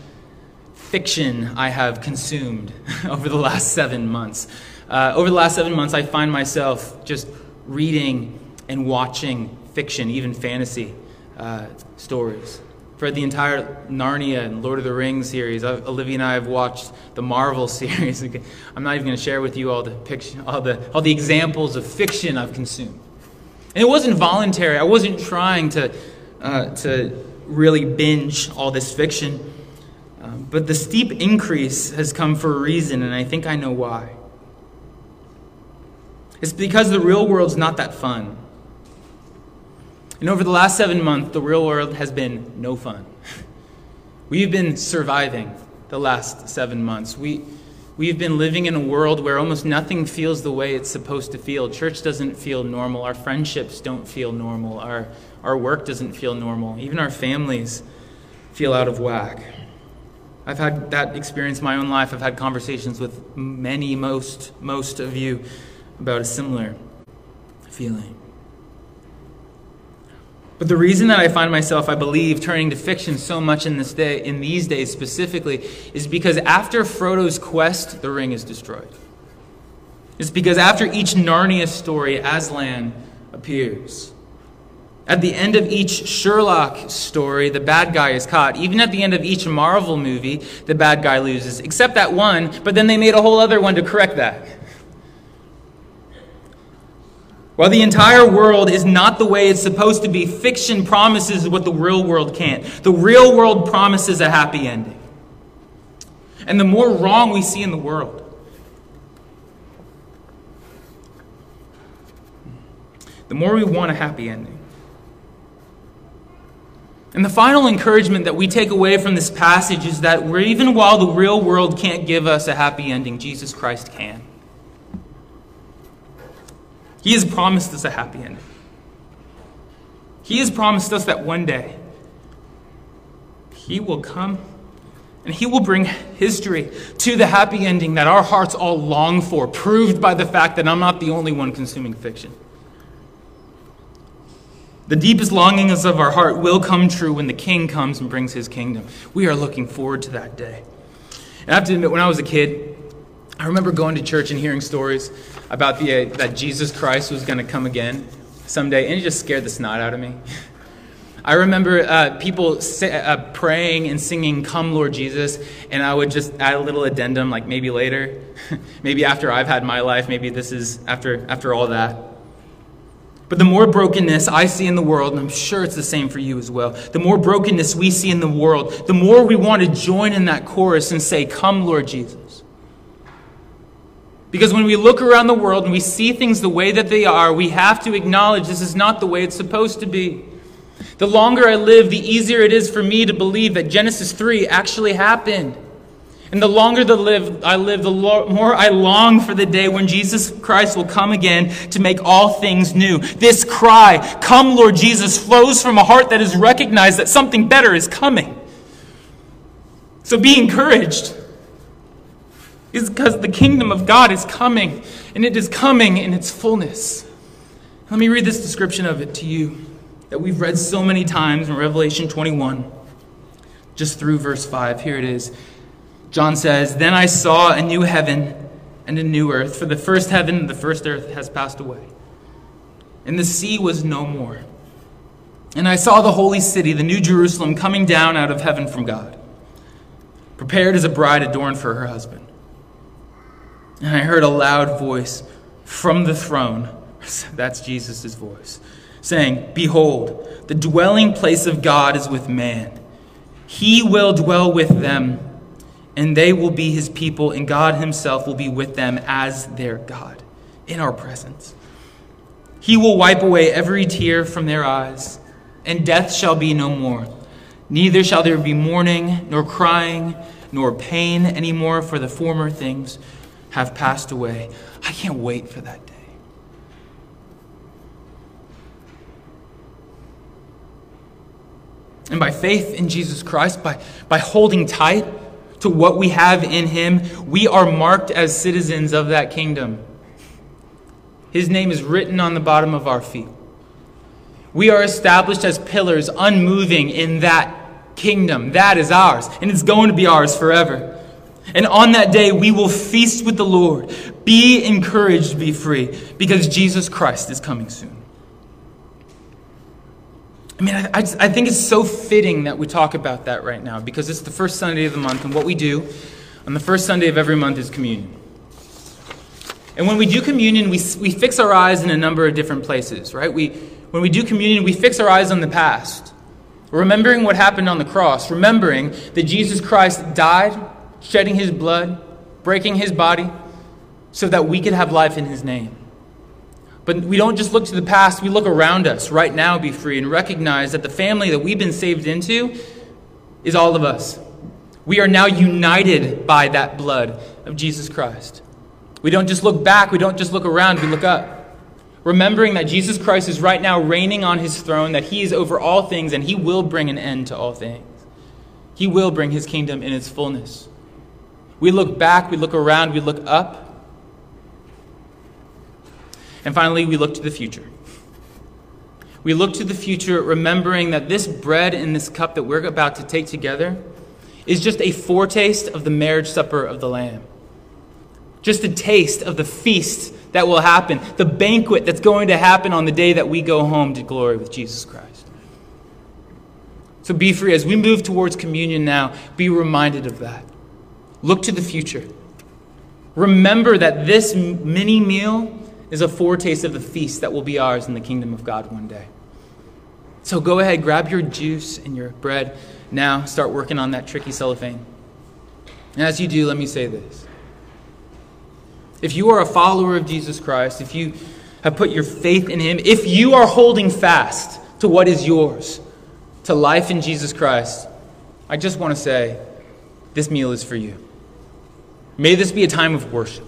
fiction 0.88 1.48
I 1.54 1.68
have 1.68 2.00
consumed 2.00 2.72
over 3.08 3.28
the 3.28 3.36
last 3.36 3.72
seven 3.74 4.08
months. 4.08 4.48
Uh, 4.88 5.12
over 5.14 5.28
the 5.28 5.34
last 5.34 5.54
seven 5.54 5.74
months, 5.74 5.92
I 5.92 6.02
find 6.02 6.32
myself 6.32 7.04
just 7.04 7.28
reading 7.66 8.38
and 8.70 8.86
watching 8.86 9.54
fiction, 9.74 10.08
even 10.08 10.32
fantasy 10.32 10.94
uh, 11.36 11.66
stories. 11.98 12.62
For 12.96 13.10
the 13.10 13.22
entire 13.22 13.84
Narnia 13.90 14.44
and 14.44 14.62
Lord 14.62 14.78
of 14.78 14.84
the 14.84 14.92
Rings 14.92 15.28
series, 15.28 15.62
I've, 15.62 15.86
Olivia 15.86 16.14
and 16.14 16.22
I 16.22 16.32
have 16.34 16.46
watched 16.46 16.90
the 17.14 17.22
Marvel 17.22 17.68
series. 17.82 18.22
I'm 18.22 18.82
not 18.82 18.94
even 18.94 19.04
going 19.06 19.16
to 19.16 19.22
share 19.22 19.42
with 19.42 19.58
you 19.58 19.70
all 19.70 19.82
the, 19.82 19.92
all, 20.46 20.62
the, 20.62 20.90
all 20.92 21.02
the 21.02 21.12
examples 21.12 21.76
of 21.76 21.86
fiction 21.86 22.38
I've 22.38 22.54
consumed. 22.54 22.98
And 23.74 23.82
it 23.82 23.88
wasn't 23.88 24.16
voluntary. 24.16 24.78
I 24.78 24.84
wasn't 24.84 25.20
trying 25.20 25.68
to, 25.70 25.94
uh, 26.40 26.74
to 26.76 27.24
really 27.46 27.84
binge 27.84 28.50
all 28.52 28.70
this 28.70 28.92
fiction. 28.94 29.52
But 30.50 30.66
the 30.66 30.74
steep 30.74 31.12
increase 31.12 31.90
has 31.90 32.12
come 32.12 32.34
for 32.34 32.54
a 32.54 32.58
reason, 32.58 33.02
and 33.02 33.14
I 33.14 33.24
think 33.24 33.46
I 33.46 33.56
know 33.56 33.70
why. 33.70 34.14
It's 36.40 36.52
because 36.52 36.90
the 36.90 37.00
real 37.00 37.26
world's 37.26 37.56
not 37.56 37.76
that 37.76 37.94
fun. 37.94 38.36
And 40.20 40.28
over 40.28 40.42
the 40.42 40.50
last 40.50 40.76
seven 40.76 41.02
months, 41.02 41.32
the 41.32 41.42
real 41.42 41.64
world 41.66 41.94
has 41.94 42.10
been 42.10 42.60
no 42.60 42.76
fun. 42.76 43.04
We've 44.28 44.50
been 44.50 44.76
surviving 44.76 45.54
the 45.88 45.98
last 45.98 46.48
seven 46.48 46.84
months. 46.84 47.16
We, 47.16 47.44
we've 47.96 48.18
been 48.18 48.36
living 48.36 48.66
in 48.66 48.74
a 48.74 48.80
world 48.80 49.20
where 49.20 49.38
almost 49.38 49.64
nothing 49.64 50.04
feels 50.04 50.42
the 50.42 50.52
way 50.52 50.74
it's 50.74 50.90
supposed 50.90 51.32
to 51.32 51.38
feel. 51.38 51.70
Church 51.70 52.02
doesn't 52.02 52.36
feel 52.36 52.62
normal. 52.62 53.02
Our 53.02 53.14
friendships 53.14 53.80
don't 53.80 54.06
feel 54.06 54.32
normal. 54.32 54.80
Our, 54.80 55.08
our 55.42 55.56
work 55.56 55.86
doesn't 55.86 56.12
feel 56.12 56.34
normal. 56.34 56.78
Even 56.78 56.98
our 56.98 57.10
families 57.10 57.82
feel 58.52 58.74
out 58.74 58.86
of 58.86 59.00
whack. 59.00 59.42
I've 60.48 60.58
had 60.58 60.92
that 60.92 61.14
experience 61.14 61.58
in 61.58 61.64
my 61.64 61.76
own 61.76 61.90
life. 61.90 62.14
I've 62.14 62.22
had 62.22 62.38
conversations 62.38 62.98
with 62.98 63.36
many, 63.36 63.94
most, 63.94 64.50
most 64.62 64.98
of 64.98 65.14
you 65.14 65.44
about 66.00 66.22
a 66.22 66.24
similar 66.24 66.74
feeling. 67.68 68.16
But 70.58 70.68
the 70.68 70.76
reason 70.78 71.08
that 71.08 71.18
I 71.18 71.28
find 71.28 71.50
myself, 71.50 71.90
I 71.90 71.96
believe, 71.96 72.40
turning 72.40 72.70
to 72.70 72.76
fiction 72.76 73.18
so 73.18 73.42
much 73.42 73.66
in 73.66 73.76
this 73.76 73.92
day, 73.92 74.24
in 74.24 74.40
these 74.40 74.66
days 74.66 74.90
specifically, 74.90 75.68
is 75.92 76.06
because 76.06 76.38
after 76.38 76.82
Frodo's 76.82 77.38
quest, 77.38 78.00
the 78.00 78.10
ring 78.10 78.32
is 78.32 78.42
destroyed. 78.42 78.88
It's 80.18 80.30
because 80.30 80.56
after 80.56 80.86
each 80.86 81.12
Narnia 81.12 81.68
story, 81.68 82.16
Aslan 82.16 82.94
appears. 83.34 84.14
At 85.08 85.22
the 85.22 85.34
end 85.34 85.56
of 85.56 85.66
each 85.68 86.06
Sherlock 86.06 86.90
story, 86.90 87.48
the 87.48 87.60
bad 87.60 87.94
guy 87.94 88.10
is 88.10 88.26
caught. 88.26 88.58
Even 88.58 88.78
at 88.78 88.92
the 88.92 89.02
end 89.02 89.14
of 89.14 89.24
each 89.24 89.46
Marvel 89.46 89.96
movie, 89.96 90.36
the 90.66 90.74
bad 90.74 91.02
guy 91.02 91.18
loses, 91.18 91.60
except 91.60 91.94
that 91.94 92.12
one, 92.12 92.52
but 92.62 92.74
then 92.74 92.86
they 92.86 92.98
made 92.98 93.14
a 93.14 93.22
whole 93.22 93.40
other 93.40 93.58
one 93.58 93.74
to 93.76 93.82
correct 93.82 94.16
that. 94.16 94.46
While 97.56 97.70
the 97.70 97.80
entire 97.80 98.30
world 98.30 98.70
is 98.70 98.84
not 98.84 99.18
the 99.18 99.24
way 99.24 99.48
it's 99.48 99.62
supposed 99.62 100.02
to 100.02 100.08
be, 100.10 100.26
fiction 100.26 100.84
promises 100.84 101.48
what 101.48 101.64
the 101.64 101.72
real 101.72 102.04
world 102.04 102.34
can't. 102.34 102.62
The 102.84 102.92
real 102.92 103.34
world 103.34 103.70
promises 103.70 104.20
a 104.20 104.28
happy 104.28 104.68
ending. 104.68 105.00
And 106.46 106.60
the 106.60 106.64
more 106.64 106.90
wrong 106.90 107.30
we 107.30 107.40
see 107.40 107.62
in 107.62 107.70
the 107.70 107.78
world, 107.78 108.24
the 113.28 113.34
more 113.34 113.54
we 113.54 113.64
want 113.64 113.90
a 113.90 113.94
happy 113.94 114.28
ending. 114.28 114.57
And 117.14 117.24
the 117.24 117.30
final 117.30 117.66
encouragement 117.66 118.26
that 118.26 118.36
we 118.36 118.48
take 118.48 118.70
away 118.70 118.98
from 118.98 119.14
this 119.14 119.30
passage 119.30 119.86
is 119.86 120.02
that 120.02 120.28
even 120.28 120.74
while 120.74 120.98
the 120.98 121.08
real 121.08 121.40
world 121.40 121.78
can't 121.78 122.06
give 122.06 122.26
us 122.26 122.48
a 122.48 122.54
happy 122.54 122.90
ending, 122.90 123.18
Jesus 123.18 123.54
Christ 123.54 123.92
can. 123.92 124.22
He 127.02 127.14
has 127.14 127.24
promised 127.24 127.72
us 127.72 127.84
a 127.84 127.90
happy 127.90 128.18
ending. 128.18 128.44
He 130.22 130.38
has 130.40 130.50
promised 130.50 130.92
us 130.92 131.06
that 131.06 131.24
one 131.24 131.46
day 131.46 131.76
He 133.54 133.80
will 133.80 134.00
come 134.00 134.38
and 135.24 135.32
He 135.32 135.46
will 135.46 135.60
bring 135.60 135.86
history 135.86 136.70
to 136.98 137.16
the 137.16 137.26
happy 137.26 137.64
ending 137.64 137.94
that 137.94 138.06
our 138.06 138.22
hearts 138.22 138.54
all 138.54 138.78
long 138.78 139.22
for, 139.22 139.48
proved 139.48 140.02
by 140.02 140.12
the 140.12 140.26
fact 140.26 140.56
that 140.56 140.68
I'm 140.68 140.80
not 140.80 141.00
the 141.00 141.10
only 141.10 141.32
one 141.32 141.52
consuming 141.52 141.94
fiction. 141.94 142.32
The 144.88 144.96
deepest 144.96 145.32
longings 145.32 145.84
of 145.84 146.00
our 146.00 146.10
heart 146.10 146.38
will 146.38 146.60
come 146.60 146.88
true 146.88 147.12
when 147.12 147.26
the 147.26 147.34
King 147.34 147.68
comes 147.68 148.00
and 148.00 148.08
brings 148.08 148.32
His 148.32 148.48
kingdom. 148.48 148.86
We 149.12 149.26
are 149.26 149.34
looking 149.34 149.68
forward 149.68 150.00
to 150.02 150.10
that 150.12 150.38
day. 150.38 150.62
And 151.42 151.50
I 151.50 151.54
have 151.56 151.64
to 151.64 151.74
admit, 151.74 151.90
when 151.90 152.00
I 152.00 152.08
was 152.08 152.18
a 152.18 152.22
kid, 152.22 152.74
I 153.38 153.48
remember 153.48 153.70
going 153.70 153.96
to 153.96 154.02
church 154.02 154.30
and 154.30 154.40
hearing 154.40 154.62
stories 154.62 155.10
about 155.50 155.78
the, 155.78 156.06
uh, 156.06 156.16
that 156.16 156.34
Jesus 156.34 156.74
Christ 156.74 157.10
was 157.10 157.26
going 157.26 157.36
to 157.36 157.44
come 157.44 157.66
again 157.66 158.08
someday, 158.46 158.86
and 158.86 158.98
it 158.98 159.02
just 159.02 159.20
scared 159.20 159.44
the 159.44 159.50
snot 159.50 159.78
out 159.82 159.92
of 159.92 160.00
me. 160.00 160.14
I 161.22 161.34
remember 161.34 161.86
uh, 161.86 162.16
people 162.16 162.62
say, 162.62 162.98
uh, 162.98 163.30
praying 163.32 163.88
and 163.88 164.00
singing, 164.00 164.42
Come, 164.42 164.72
Lord 164.72 164.94
Jesus, 164.94 165.38
and 165.70 165.82
I 165.82 165.92
would 165.92 166.10
just 166.10 166.32
add 166.40 166.54
a 166.54 166.60
little 166.60 166.84
addendum, 166.84 167.28
like 167.28 167.46
maybe 167.46 167.70
later, 167.70 168.22
maybe 168.82 169.04
after 169.04 169.30
I've 169.30 169.48
had 169.48 169.64
my 169.64 169.80
life, 169.80 170.08
maybe 170.08 170.30
this 170.30 170.50
is 170.50 170.82
after, 170.86 171.26
after 171.28 171.52
all 171.52 171.66
that. 171.66 172.07
But 173.28 173.38
the 173.38 173.44
more 173.44 173.66
brokenness 173.66 174.26
I 174.26 174.46
see 174.46 174.66
in 174.66 174.74
the 174.74 174.82
world, 174.82 175.12
and 175.12 175.20
I'm 175.20 175.28
sure 175.28 175.62
it's 175.62 175.74
the 175.74 175.82
same 175.82 176.08
for 176.08 176.18
you 176.18 176.38
as 176.38 176.50
well, 176.50 176.70
the 176.70 176.98
more 176.98 177.18
brokenness 177.18 177.74
we 177.74 177.90
see 177.90 178.10
in 178.10 178.20
the 178.20 178.28
world, 178.28 178.86
the 178.86 178.94
more 178.94 179.24
we 179.24 179.36
want 179.36 179.62
to 179.62 179.68
join 179.68 180.12
in 180.12 180.24
that 180.26 180.46
chorus 180.46 180.92
and 180.92 181.02
say, 181.02 181.26
Come, 181.26 181.66
Lord 181.66 181.86
Jesus. 181.88 182.42
Because 184.30 184.52
when 184.52 184.64
we 184.64 184.76
look 184.76 185.00
around 185.00 185.26
the 185.26 185.34
world 185.34 185.64
and 185.64 185.72
we 185.72 185.80
see 185.80 186.12
things 186.12 186.40
the 186.40 186.48
way 186.48 186.72
that 186.72 186.88
they 186.88 187.06
are, 187.06 187.32
we 187.32 187.48
have 187.50 187.82
to 187.84 187.94
acknowledge 187.94 188.46
this 188.46 188.60
is 188.60 188.76
not 188.76 189.00
the 189.00 189.06
way 189.06 189.24
it's 189.24 189.36
supposed 189.36 189.80
to 189.80 189.86
be. 189.86 190.24
The 190.98 191.06
longer 191.06 191.48
I 191.48 191.56
live, 191.56 191.90
the 191.90 191.98
easier 191.98 192.40
it 192.40 192.52
is 192.52 192.70
for 192.70 192.82
me 192.82 193.06
to 193.06 193.14
believe 193.14 193.54
that 193.54 193.64
Genesis 193.64 194.12
3 194.12 194.46
actually 194.46 194.92
happened. 194.92 195.56
And 196.30 196.42
the 196.42 196.48
longer 196.48 196.84
the 196.84 196.96
live, 196.96 197.42
I 197.42 197.56
live, 197.56 197.82
the 197.82 197.90
more 197.90 198.54
I 198.54 198.68
long 198.68 199.20
for 199.20 199.34
the 199.34 199.46
day 199.46 199.68
when 199.68 199.86
Jesus 199.86 200.30
Christ 200.30 200.76
will 200.76 200.84
come 200.84 201.10
again 201.10 201.48
to 201.70 201.80
make 201.80 202.04
all 202.04 202.34
things 202.34 202.74
new. 202.74 202.98
This 202.98 203.44
cry, 203.44 204.18
Come, 204.20 204.54
Lord 204.54 204.76
Jesus, 204.76 205.22
flows 205.22 205.62
from 205.62 205.78
a 205.78 205.84
heart 205.84 206.10
that 206.10 206.20
has 206.20 206.36
recognized 206.36 206.98
that 206.98 207.08
something 207.08 207.48
better 207.48 207.74
is 207.74 207.88
coming. 207.88 208.38
So 210.02 210.18
be 210.18 210.38
encouraged. 210.38 211.14
is 212.74 212.90
because 212.90 213.18
the 213.20 213.28
kingdom 213.28 213.72
of 213.72 213.86
God 213.86 214.12
is 214.12 214.26
coming, 214.26 214.82
and 215.14 215.24
it 215.24 215.34
is 215.34 215.48
coming 215.48 215.96
in 215.96 216.12
its 216.12 216.30
fullness. 216.30 217.06
Let 217.90 217.98
me 217.98 218.08
read 218.08 218.26
this 218.26 218.42
description 218.42 218.84
of 218.84 219.00
it 219.00 219.14
to 219.14 219.26
you 219.26 219.64
that 220.10 220.18
we've 220.18 220.40
read 220.40 220.58
so 220.58 220.82
many 220.82 221.04
times 221.04 221.48
in 221.48 221.56
Revelation 221.56 222.06
21, 222.06 222.70
just 223.74 223.98
through 223.98 224.18
verse 224.18 224.44
5. 224.44 224.82
Here 224.82 224.98
it 224.98 225.04
is. 225.04 225.34
John 226.10 226.36
says, 226.36 226.76
Then 226.76 226.94
I 226.94 227.06
saw 227.06 227.52
a 227.52 227.62
new 227.62 227.82
heaven 227.82 228.34
and 228.86 228.98
a 228.98 229.02
new 229.02 229.32
earth, 229.32 229.58
for 229.58 229.66
the 229.66 229.76
first 229.76 230.10
heaven 230.10 230.36
and 230.36 230.50
the 230.50 230.54
first 230.54 230.86
earth 230.86 231.10
has 231.10 231.28
passed 231.28 231.60
away, 231.60 231.86
and 233.04 233.18
the 233.18 233.24
sea 233.24 233.58
was 233.58 233.84
no 233.84 234.06
more. 234.06 234.40
And 235.56 235.66
I 235.66 235.76
saw 235.76 236.00
the 236.00 236.12
holy 236.12 236.40
city, 236.40 236.72
the 236.72 236.82
new 236.82 237.00
Jerusalem, 237.00 237.54
coming 237.54 237.84
down 237.84 238.16
out 238.16 238.30
of 238.30 238.40
heaven 238.40 238.66
from 238.66 238.84
God, 238.84 239.18
prepared 240.36 240.74
as 240.74 240.84
a 240.84 240.88
bride 240.88 241.22
adorned 241.22 241.58
for 241.58 241.74
her 241.74 241.86
husband. 241.86 242.26
And 243.80 243.94
I 243.94 244.00
heard 244.00 244.22
a 244.22 244.28
loud 244.28 244.78
voice 244.78 245.22
from 245.64 246.04
the 246.04 246.14
throne, 246.14 246.68
that's 247.34 247.60
Jesus' 247.60 248.14
voice, 248.14 248.60
saying, 249.00 249.52
Behold, 249.54 250.26
the 250.48 250.54
dwelling 250.54 251.12
place 251.12 251.46
of 251.46 251.62
God 251.62 251.96
is 251.96 252.08
with 252.08 252.28
man. 252.28 252.78
He 253.46 253.82
will 253.82 254.12
dwell 254.12 254.52
with 254.52 254.80
them, 254.80 255.20
and 255.98 256.16
they 256.16 256.32
will 256.32 256.50
be 256.50 256.70
his 256.70 256.88
people, 256.88 257.32
and 257.32 257.46
God 257.46 257.74
himself 257.74 258.26
will 258.26 258.34
be 258.34 258.48
with 258.48 258.76
them 258.76 259.00
as 259.06 259.46
their 259.48 259.78
God 259.78 260.22
in 260.66 260.80
our 260.80 260.92
presence. 260.92 261.54
He 262.60 262.76
will 262.76 262.96
wipe 262.96 263.22
away 263.22 263.50
every 263.50 263.84
tear 263.86 264.24
from 264.24 264.46
their 264.46 264.64
eyes 264.64 265.18
and 265.68 265.84
death 265.84 266.12
shall 266.12 266.34
be 266.34 266.54
no 266.54 266.74
more. 266.74 267.06
Neither 267.68 268.02
shall 268.02 268.22
there 268.22 268.38
be 268.38 268.54
mourning, 268.54 269.28
nor 269.28 269.44
crying, 269.44 270.16
nor 270.50 270.74
pain 270.74 271.26
anymore, 271.26 271.82
for 271.82 271.98
the 271.98 272.08
former 272.08 272.48
things 272.48 272.98
have 273.50 273.74
passed 273.74 274.10
away. 274.10 274.48
I 274.82 274.92
can't 274.92 275.18
wait 275.18 275.50
for 275.50 275.60
that 275.60 275.86
day. 275.86 275.94
And 282.10 282.18
by 282.18 282.30
faith 282.30 282.72
in 282.72 282.88
Jesus 282.88 283.22
Christ, 283.22 283.62
by, 283.62 283.82
by 284.08 284.16
holding 284.16 284.64
tight 284.64 285.04
to 285.60 285.70
what 285.70 285.98
we 285.98 286.10
have 286.10 286.44
in 286.44 286.66
Him, 286.66 287.30
we 287.30 287.46
are 287.46 287.70
marked 287.70 288.10
as 288.10 288.38
citizens 288.38 288.92
of 288.92 289.08
that 289.08 289.30
kingdom. 289.30 289.84
His 291.30 291.48
name 291.48 291.70
is 291.70 291.82
written 291.82 292.20
on 292.20 292.34
the 292.34 292.40
bottom 292.40 292.74
of 292.74 292.86
our 292.86 293.00
feet. 293.00 293.28
We 294.54 294.70
are 294.70 294.82
established 294.82 295.44
as 295.44 295.58
pillars, 295.58 296.08
unmoving 296.08 296.90
in 296.90 297.20
that 297.20 297.96
kingdom. 297.96 298.52
That 298.52 298.78
is 298.78 298.90
ours, 298.90 299.28
and 299.42 299.50
it's 299.50 299.62
going 299.62 299.88
to 299.88 299.94
be 299.94 300.06
ours 300.06 300.36
forever. 300.36 300.94
And 301.54 301.66
on 301.66 301.92
that 301.92 302.12
day, 302.12 302.32
we 302.32 302.50
will 302.50 302.68
feast 302.68 303.24
with 303.24 303.36
the 303.36 303.44
Lord. 303.44 303.94
Be 304.24 304.64
encouraged, 304.64 305.38
be 305.38 305.52
free, 305.52 305.98
because 306.16 306.48
Jesus 306.48 306.88
Christ 306.88 307.30
is 307.30 307.40
coming 307.40 307.68
soon. 307.68 307.97
I 310.58 310.62
mean, 310.62 310.74
I, 310.74 310.90
I, 310.92 311.00
just, 311.02 311.20
I, 311.20 311.28
think 311.28 311.46
it's 311.46 311.58
so 311.58 311.84
fitting 311.84 312.44
that 312.44 312.58
we 312.58 312.66
talk 312.66 312.94
about 312.94 313.26
that 313.26 313.44
right 313.44 313.62
now 313.62 313.78
because 313.78 314.10
it's 314.10 314.22
the 314.22 314.32
first 314.32 314.56
Sunday 314.58 314.86
of 314.86 314.92
the 314.92 314.98
month, 314.98 315.24
and 315.24 315.32
what 315.32 315.46
we 315.46 315.54
do 315.54 315.88
on 316.46 316.54
the 316.54 316.60
first 316.60 316.84
Sunday 316.84 317.06
of 317.06 317.16
every 317.16 317.36
month 317.36 317.58
is 317.58 317.70
communion. 317.70 318.12
And 319.76 319.86
when 319.86 319.96
we 319.96 320.06
do 320.06 320.20
communion, 320.20 320.68
we, 320.68 320.80
we 321.00 321.12
fix 321.12 321.38
our 321.38 321.52
eyes 321.52 321.84
in 321.84 321.90
a 321.90 321.96
number 321.96 322.26
of 322.26 322.34
different 322.34 322.64
places, 322.64 323.14
right? 323.14 323.32
We, 323.32 323.50
when 323.90 324.02
we 324.02 324.08
do 324.08 324.24
communion, 324.24 324.64
we 324.64 324.72
fix 324.72 324.98
our 324.98 325.08
eyes 325.08 325.30
on 325.30 325.40
the 325.40 325.46
past, 325.46 326.12
remembering 326.72 327.22
what 327.22 327.36
happened 327.36 327.68
on 327.68 327.78
the 327.78 327.84
cross, 327.84 328.28
remembering 328.28 328.90
that 329.14 329.22
Jesus 329.22 329.60
Christ 329.60 330.14
died, 330.14 330.58
shedding 331.00 331.36
his 331.36 331.52
blood, 331.52 332.02
breaking 332.42 332.74
his 332.74 332.90
body, 332.90 333.30
so 334.10 334.28
that 334.28 334.48
we 334.48 334.60
could 334.60 334.72
have 334.72 334.90
life 334.90 335.16
in 335.16 335.26
his 335.26 335.44
name. 335.44 335.76
But 336.88 337.02
we 337.04 337.18
don't 337.18 337.36
just 337.36 337.52
look 337.52 337.66
to 337.66 337.74
the 337.74 337.82
past, 337.82 338.22
we 338.22 338.30
look 338.30 338.46
around 338.46 338.86
us 338.86 339.10
right 339.10 339.34
now, 339.34 339.58
BeFree, 339.58 339.98
and 339.98 340.10
recognize 340.10 340.72
that 340.72 340.82
the 340.82 340.88
family 340.88 341.28
that 341.28 341.40
we've 341.40 341.58
been 341.58 341.74
saved 341.74 342.06
into 342.06 342.58
is 343.44 343.54
all 343.54 343.76
of 343.76 343.84
us. 343.84 344.18
We 344.86 344.98
are 344.98 345.06
now 345.06 345.26
united 345.26 346.26
by 346.26 346.48
that 346.48 346.78
blood 346.78 347.20
of 347.44 347.56
Jesus 347.56 347.90
Christ. 347.90 348.40
We 349.02 349.10
don't 349.10 349.26
just 349.26 349.44
look 349.44 349.62
back, 349.62 349.92
we 349.92 349.98
don't 349.98 350.16
just 350.16 350.32
look 350.32 350.46
around, 350.46 350.80
we 350.80 350.86
look 350.86 351.04
up 351.04 351.58
remembering 352.04 352.54
that 352.54 352.62
Jesus 352.62 352.96
Christ 352.96 353.28
is 353.28 353.38
right 353.38 353.60
now 353.60 353.78
reigning 353.78 354.24
on 354.24 354.38
his 354.38 354.62
throne, 354.62 354.92
that 354.92 355.04
he 355.04 355.20
is 355.20 355.30
over 355.30 355.60
all 355.60 355.88
things, 355.88 356.14
and 356.14 356.24
he 356.24 356.34
will 356.34 356.62
bring 356.62 356.88
an 356.88 356.96
end 356.96 357.26
to 357.26 357.36
all 357.36 357.52
things. 357.52 357.84
He 358.74 358.86
will 358.86 359.10
bring 359.10 359.30
his 359.30 359.44
kingdom 359.44 359.82
in 359.82 359.92
its 359.92 360.08
fullness. 360.08 360.70
We 361.60 361.70
look 361.70 361.98
back, 361.98 362.30
we 362.30 362.38
look 362.38 362.54
around, 362.54 362.94
we 362.94 363.00
look 363.00 363.20
up. 363.26 363.67
And 366.44 366.54
finally, 366.54 366.86
we 366.86 366.96
look 366.96 367.14
to 367.14 367.22
the 367.22 367.30
future. 367.30 367.68
We 369.22 369.34
look 369.34 369.54
to 369.54 369.64
the 369.64 369.74
future, 369.74 370.22
remembering 370.22 370.90
that 370.90 371.08
this 371.08 371.26
bread 371.26 371.74
and 371.74 371.94
this 371.94 372.08
cup 372.08 372.34
that 372.36 372.44
we're 372.44 372.64
about 372.64 372.96
to 372.96 373.02
take 373.02 373.26
together 373.26 373.76
is 374.46 374.60
just 374.60 374.80
a 374.80 374.92
foretaste 374.92 375.68
of 375.68 375.84
the 375.84 375.90
marriage 375.90 376.28
supper 376.28 376.64
of 376.64 376.80
the 376.80 376.88
Lamb. 376.88 377.22
Just 378.40 378.64
a 378.64 378.68
taste 378.68 379.22
of 379.22 379.36
the 379.36 379.44
feast 379.44 380.14
that 380.32 380.46
will 380.46 380.60
happen, 380.60 381.00
the 381.16 381.24
banquet 381.24 381.84
that's 381.84 382.00
going 382.00 382.28
to 382.28 382.36
happen 382.36 382.72
on 382.72 382.84
the 382.84 382.92
day 382.92 383.14
that 383.14 383.28
we 383.28 383.42
go 383.42 383.64
home 383.64 383.94
to 383.94 384.02
glory 384.02 384.36
with 384.36 384.50
Jesus 384.50 384.84
Christ. 384.84 385.26
So 387.02 387.14
be 387.14 387.32
free. 387.32 387.54
As 387.54 387.64
we 387.66 387.74
move 387.74 388.02
towards 388.02 388.36
communion 388.36 388.84
now, 388.84 389.14
be 389.36 389.48
reminded 389.48 390.06
of 390.06 390.18
that. 390.18 390.44
Look 391.22 391.42
to 391.42 391.52
the 391.52 391.62
future. 391.62 392.06
Remember 393.14 393.76
that 393.76 394.06
this 394.06 394.34
mini 394.34 395.00
meal 395.00 395.57
is 395.90 396.00
a 396.00 396.08
foretaste 396.08 396.64
of 396.64 396.72
the 396.72 396.80
feast 396.80 397.20
that 397.22 397.32
will 397.32 397.42
be 397.42 397.58
ours 397.58 397.86
in 397.86 397.94
the 397.94 398.00
kingdom 398.00 398.34
of 398.34 398.44
God 398.44 398.70
one 398.70 398.88
day. 398.88 399.06
So 400.22 400.40
go 400.40 400.58
ahead, 400.58 400.82
grab 400.82 401.08
your 401.08 401.22
juice 401.22 401.78
and 401.78 401.96
your 401.96 402.10
bread 402.10 402.58
now. 402.90 403.24
Start 403.24 403.50
working 403.50 403.78
on 403.78 403.92
that 403.92 404.06
tricky 404.06 404.32
cellophane. 404.32 404.84
And 405.94 406.02
as 406.02 406.20
you 406.20 406.28
do, 406.28 406.46
let 406.46 406.56
me 406.56 406.66
say 406.66 406.86
this 406.86 407.26
if 409.00 409.14
you 409.14 409.30
are 409.30 409.40
a 409.40 409.46
follower 409.46 409.96
of 409.96 410.06
Jesus 410.06 410.40
Christ, 410.40 410.80
if 410.80 410.94
you 410.94 411.14
have 411.62 411.76
put 411.76 411.90
your 411.90 412.04
faith 412.04 412.48
in 412.48 412.60
Him, 412.60 412.78
if 412.84 413.06
you 413.06 413.34
are 413.34 413.46
holding 413.46 413.90
fast 413.90 414.60
to 414.80 414.88
what 414.88 415.08
is 415.08 415.26
yours, 415.26 415.80
to 416.44 416.54
life 416.54 416.90
in 416.90 417.00
Jesus 417.00 417.32
Christ, 417.32 417.88
I 418.48 418.56
just 418.56 418.78
want 418.78 418.94
to 418.94 419.00
say 419.00 419.40
this 420.14 420.30
meal 420.30 420.52
is 420.52 420.62
for 420.62 420.76
you. 420.76 420.96
May 422.16 422.34
this 422.34 422.52
be 422.52 422.64
a 422.64 422.68
time 422.68 422.94
of 422.94 423.12
worship. 423.12 423.47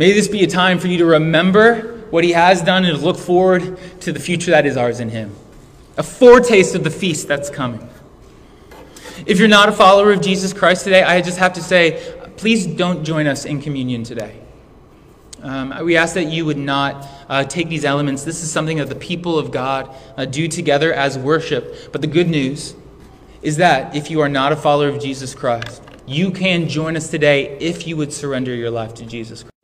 May 0.00 0.14
this 0.14 0.28
be 0.28 0.42
a 0.42 0.46
time 0.46 0.78
for 0.78 0.86
you 0.86 0.96
to 0.96 1.04
remember 1.04 2.06
what 2.08 2.24
He 2.24 2.30
has 2.30 2.62
done 2.62 2.86
and 2.86 2.96
to 2.96 3.04
look 3.04 3.18
forward 3.18 3.78
to 4.00 4.14
the 4.14 4.18
future 4.18 4.50
that 4.52 4.64
is 4.64 4.78
ours 4.78 4.98
in 4.98 5.10
Him. 5.10 5.36
A 5.98 6.02
foretaste 6.02 6.74
of 6.74 6.84
the 6.84 6.90
feast 6.90 7.28
that's 7.28 7.50
coming. 7.50 7.86
If 9.26 9.38
you're 9.38 9.46
not 9.46 9.68
a 9.68 9.72
follower 9.72 10.10
of 10.10 10.22
Jesus 10.22 10.54
Christ 10.54 10.84
today, 10.84 11.02
I 11.02 11.20
just 11.20 11.36
have 11.36 11.52
to 11.52 11.62
say, 11.62 12.18
please 12.38 12.64
don't 12.64 13.04
join 13.04 13.26
us 13.26 13.44
in 13.44 13.60
communion 13.60 14.02
today. 14.02 14.40
Um, 15.42 15.84
we 15.84 15.98
ask 15.98 16.14
that 16.14 16.28
you 16.28 16.46
would 16.46 16.56
not 16.56 17.06
uh, 17.28 17.44
take 17.44 17.68
these 17.68 17.84
elements. 17.84 18.24
This 18.24 18.42
is 18.42 18.50
something 18.50 18.78
that 18.78 18.88
the 18.88 18.94
people 18.94 19.38
of 19.38 19.50
God 19.50 19.94
uh, 20.16 20.24
do 20.24 20.48
together 20.48 20.94
as 20.94 21.18
worship. 21.18 21.92
But 21.92 22.00
the 22.00 22.06
good 22.06 22.30
news 22.30 22.74
is 23.42 23.58
that 23.58 23.94
if 23.94 24.10
you 24.10 24.22
are 24.22 24.30
not 24.30 24.50
a 24.50 24.56
follower 24.56 24.88
of 24.88 24.98
Jesus 24.98 25.34
Christ, 25.34 25.82
you 26.06 26.30
can 26.30 26.70
join 26.70 26.96
us 26.96 27.10
today 27.10 27.58
if 27.58 27.86
you 27.86 27.98
would 27.98 28.14
surrender 28.14 28.54
your 28.54 28.70
life 28.70 28.94
to 28.94 29.04
Jesus 29.04 29.42
Christ. 29.42 29.59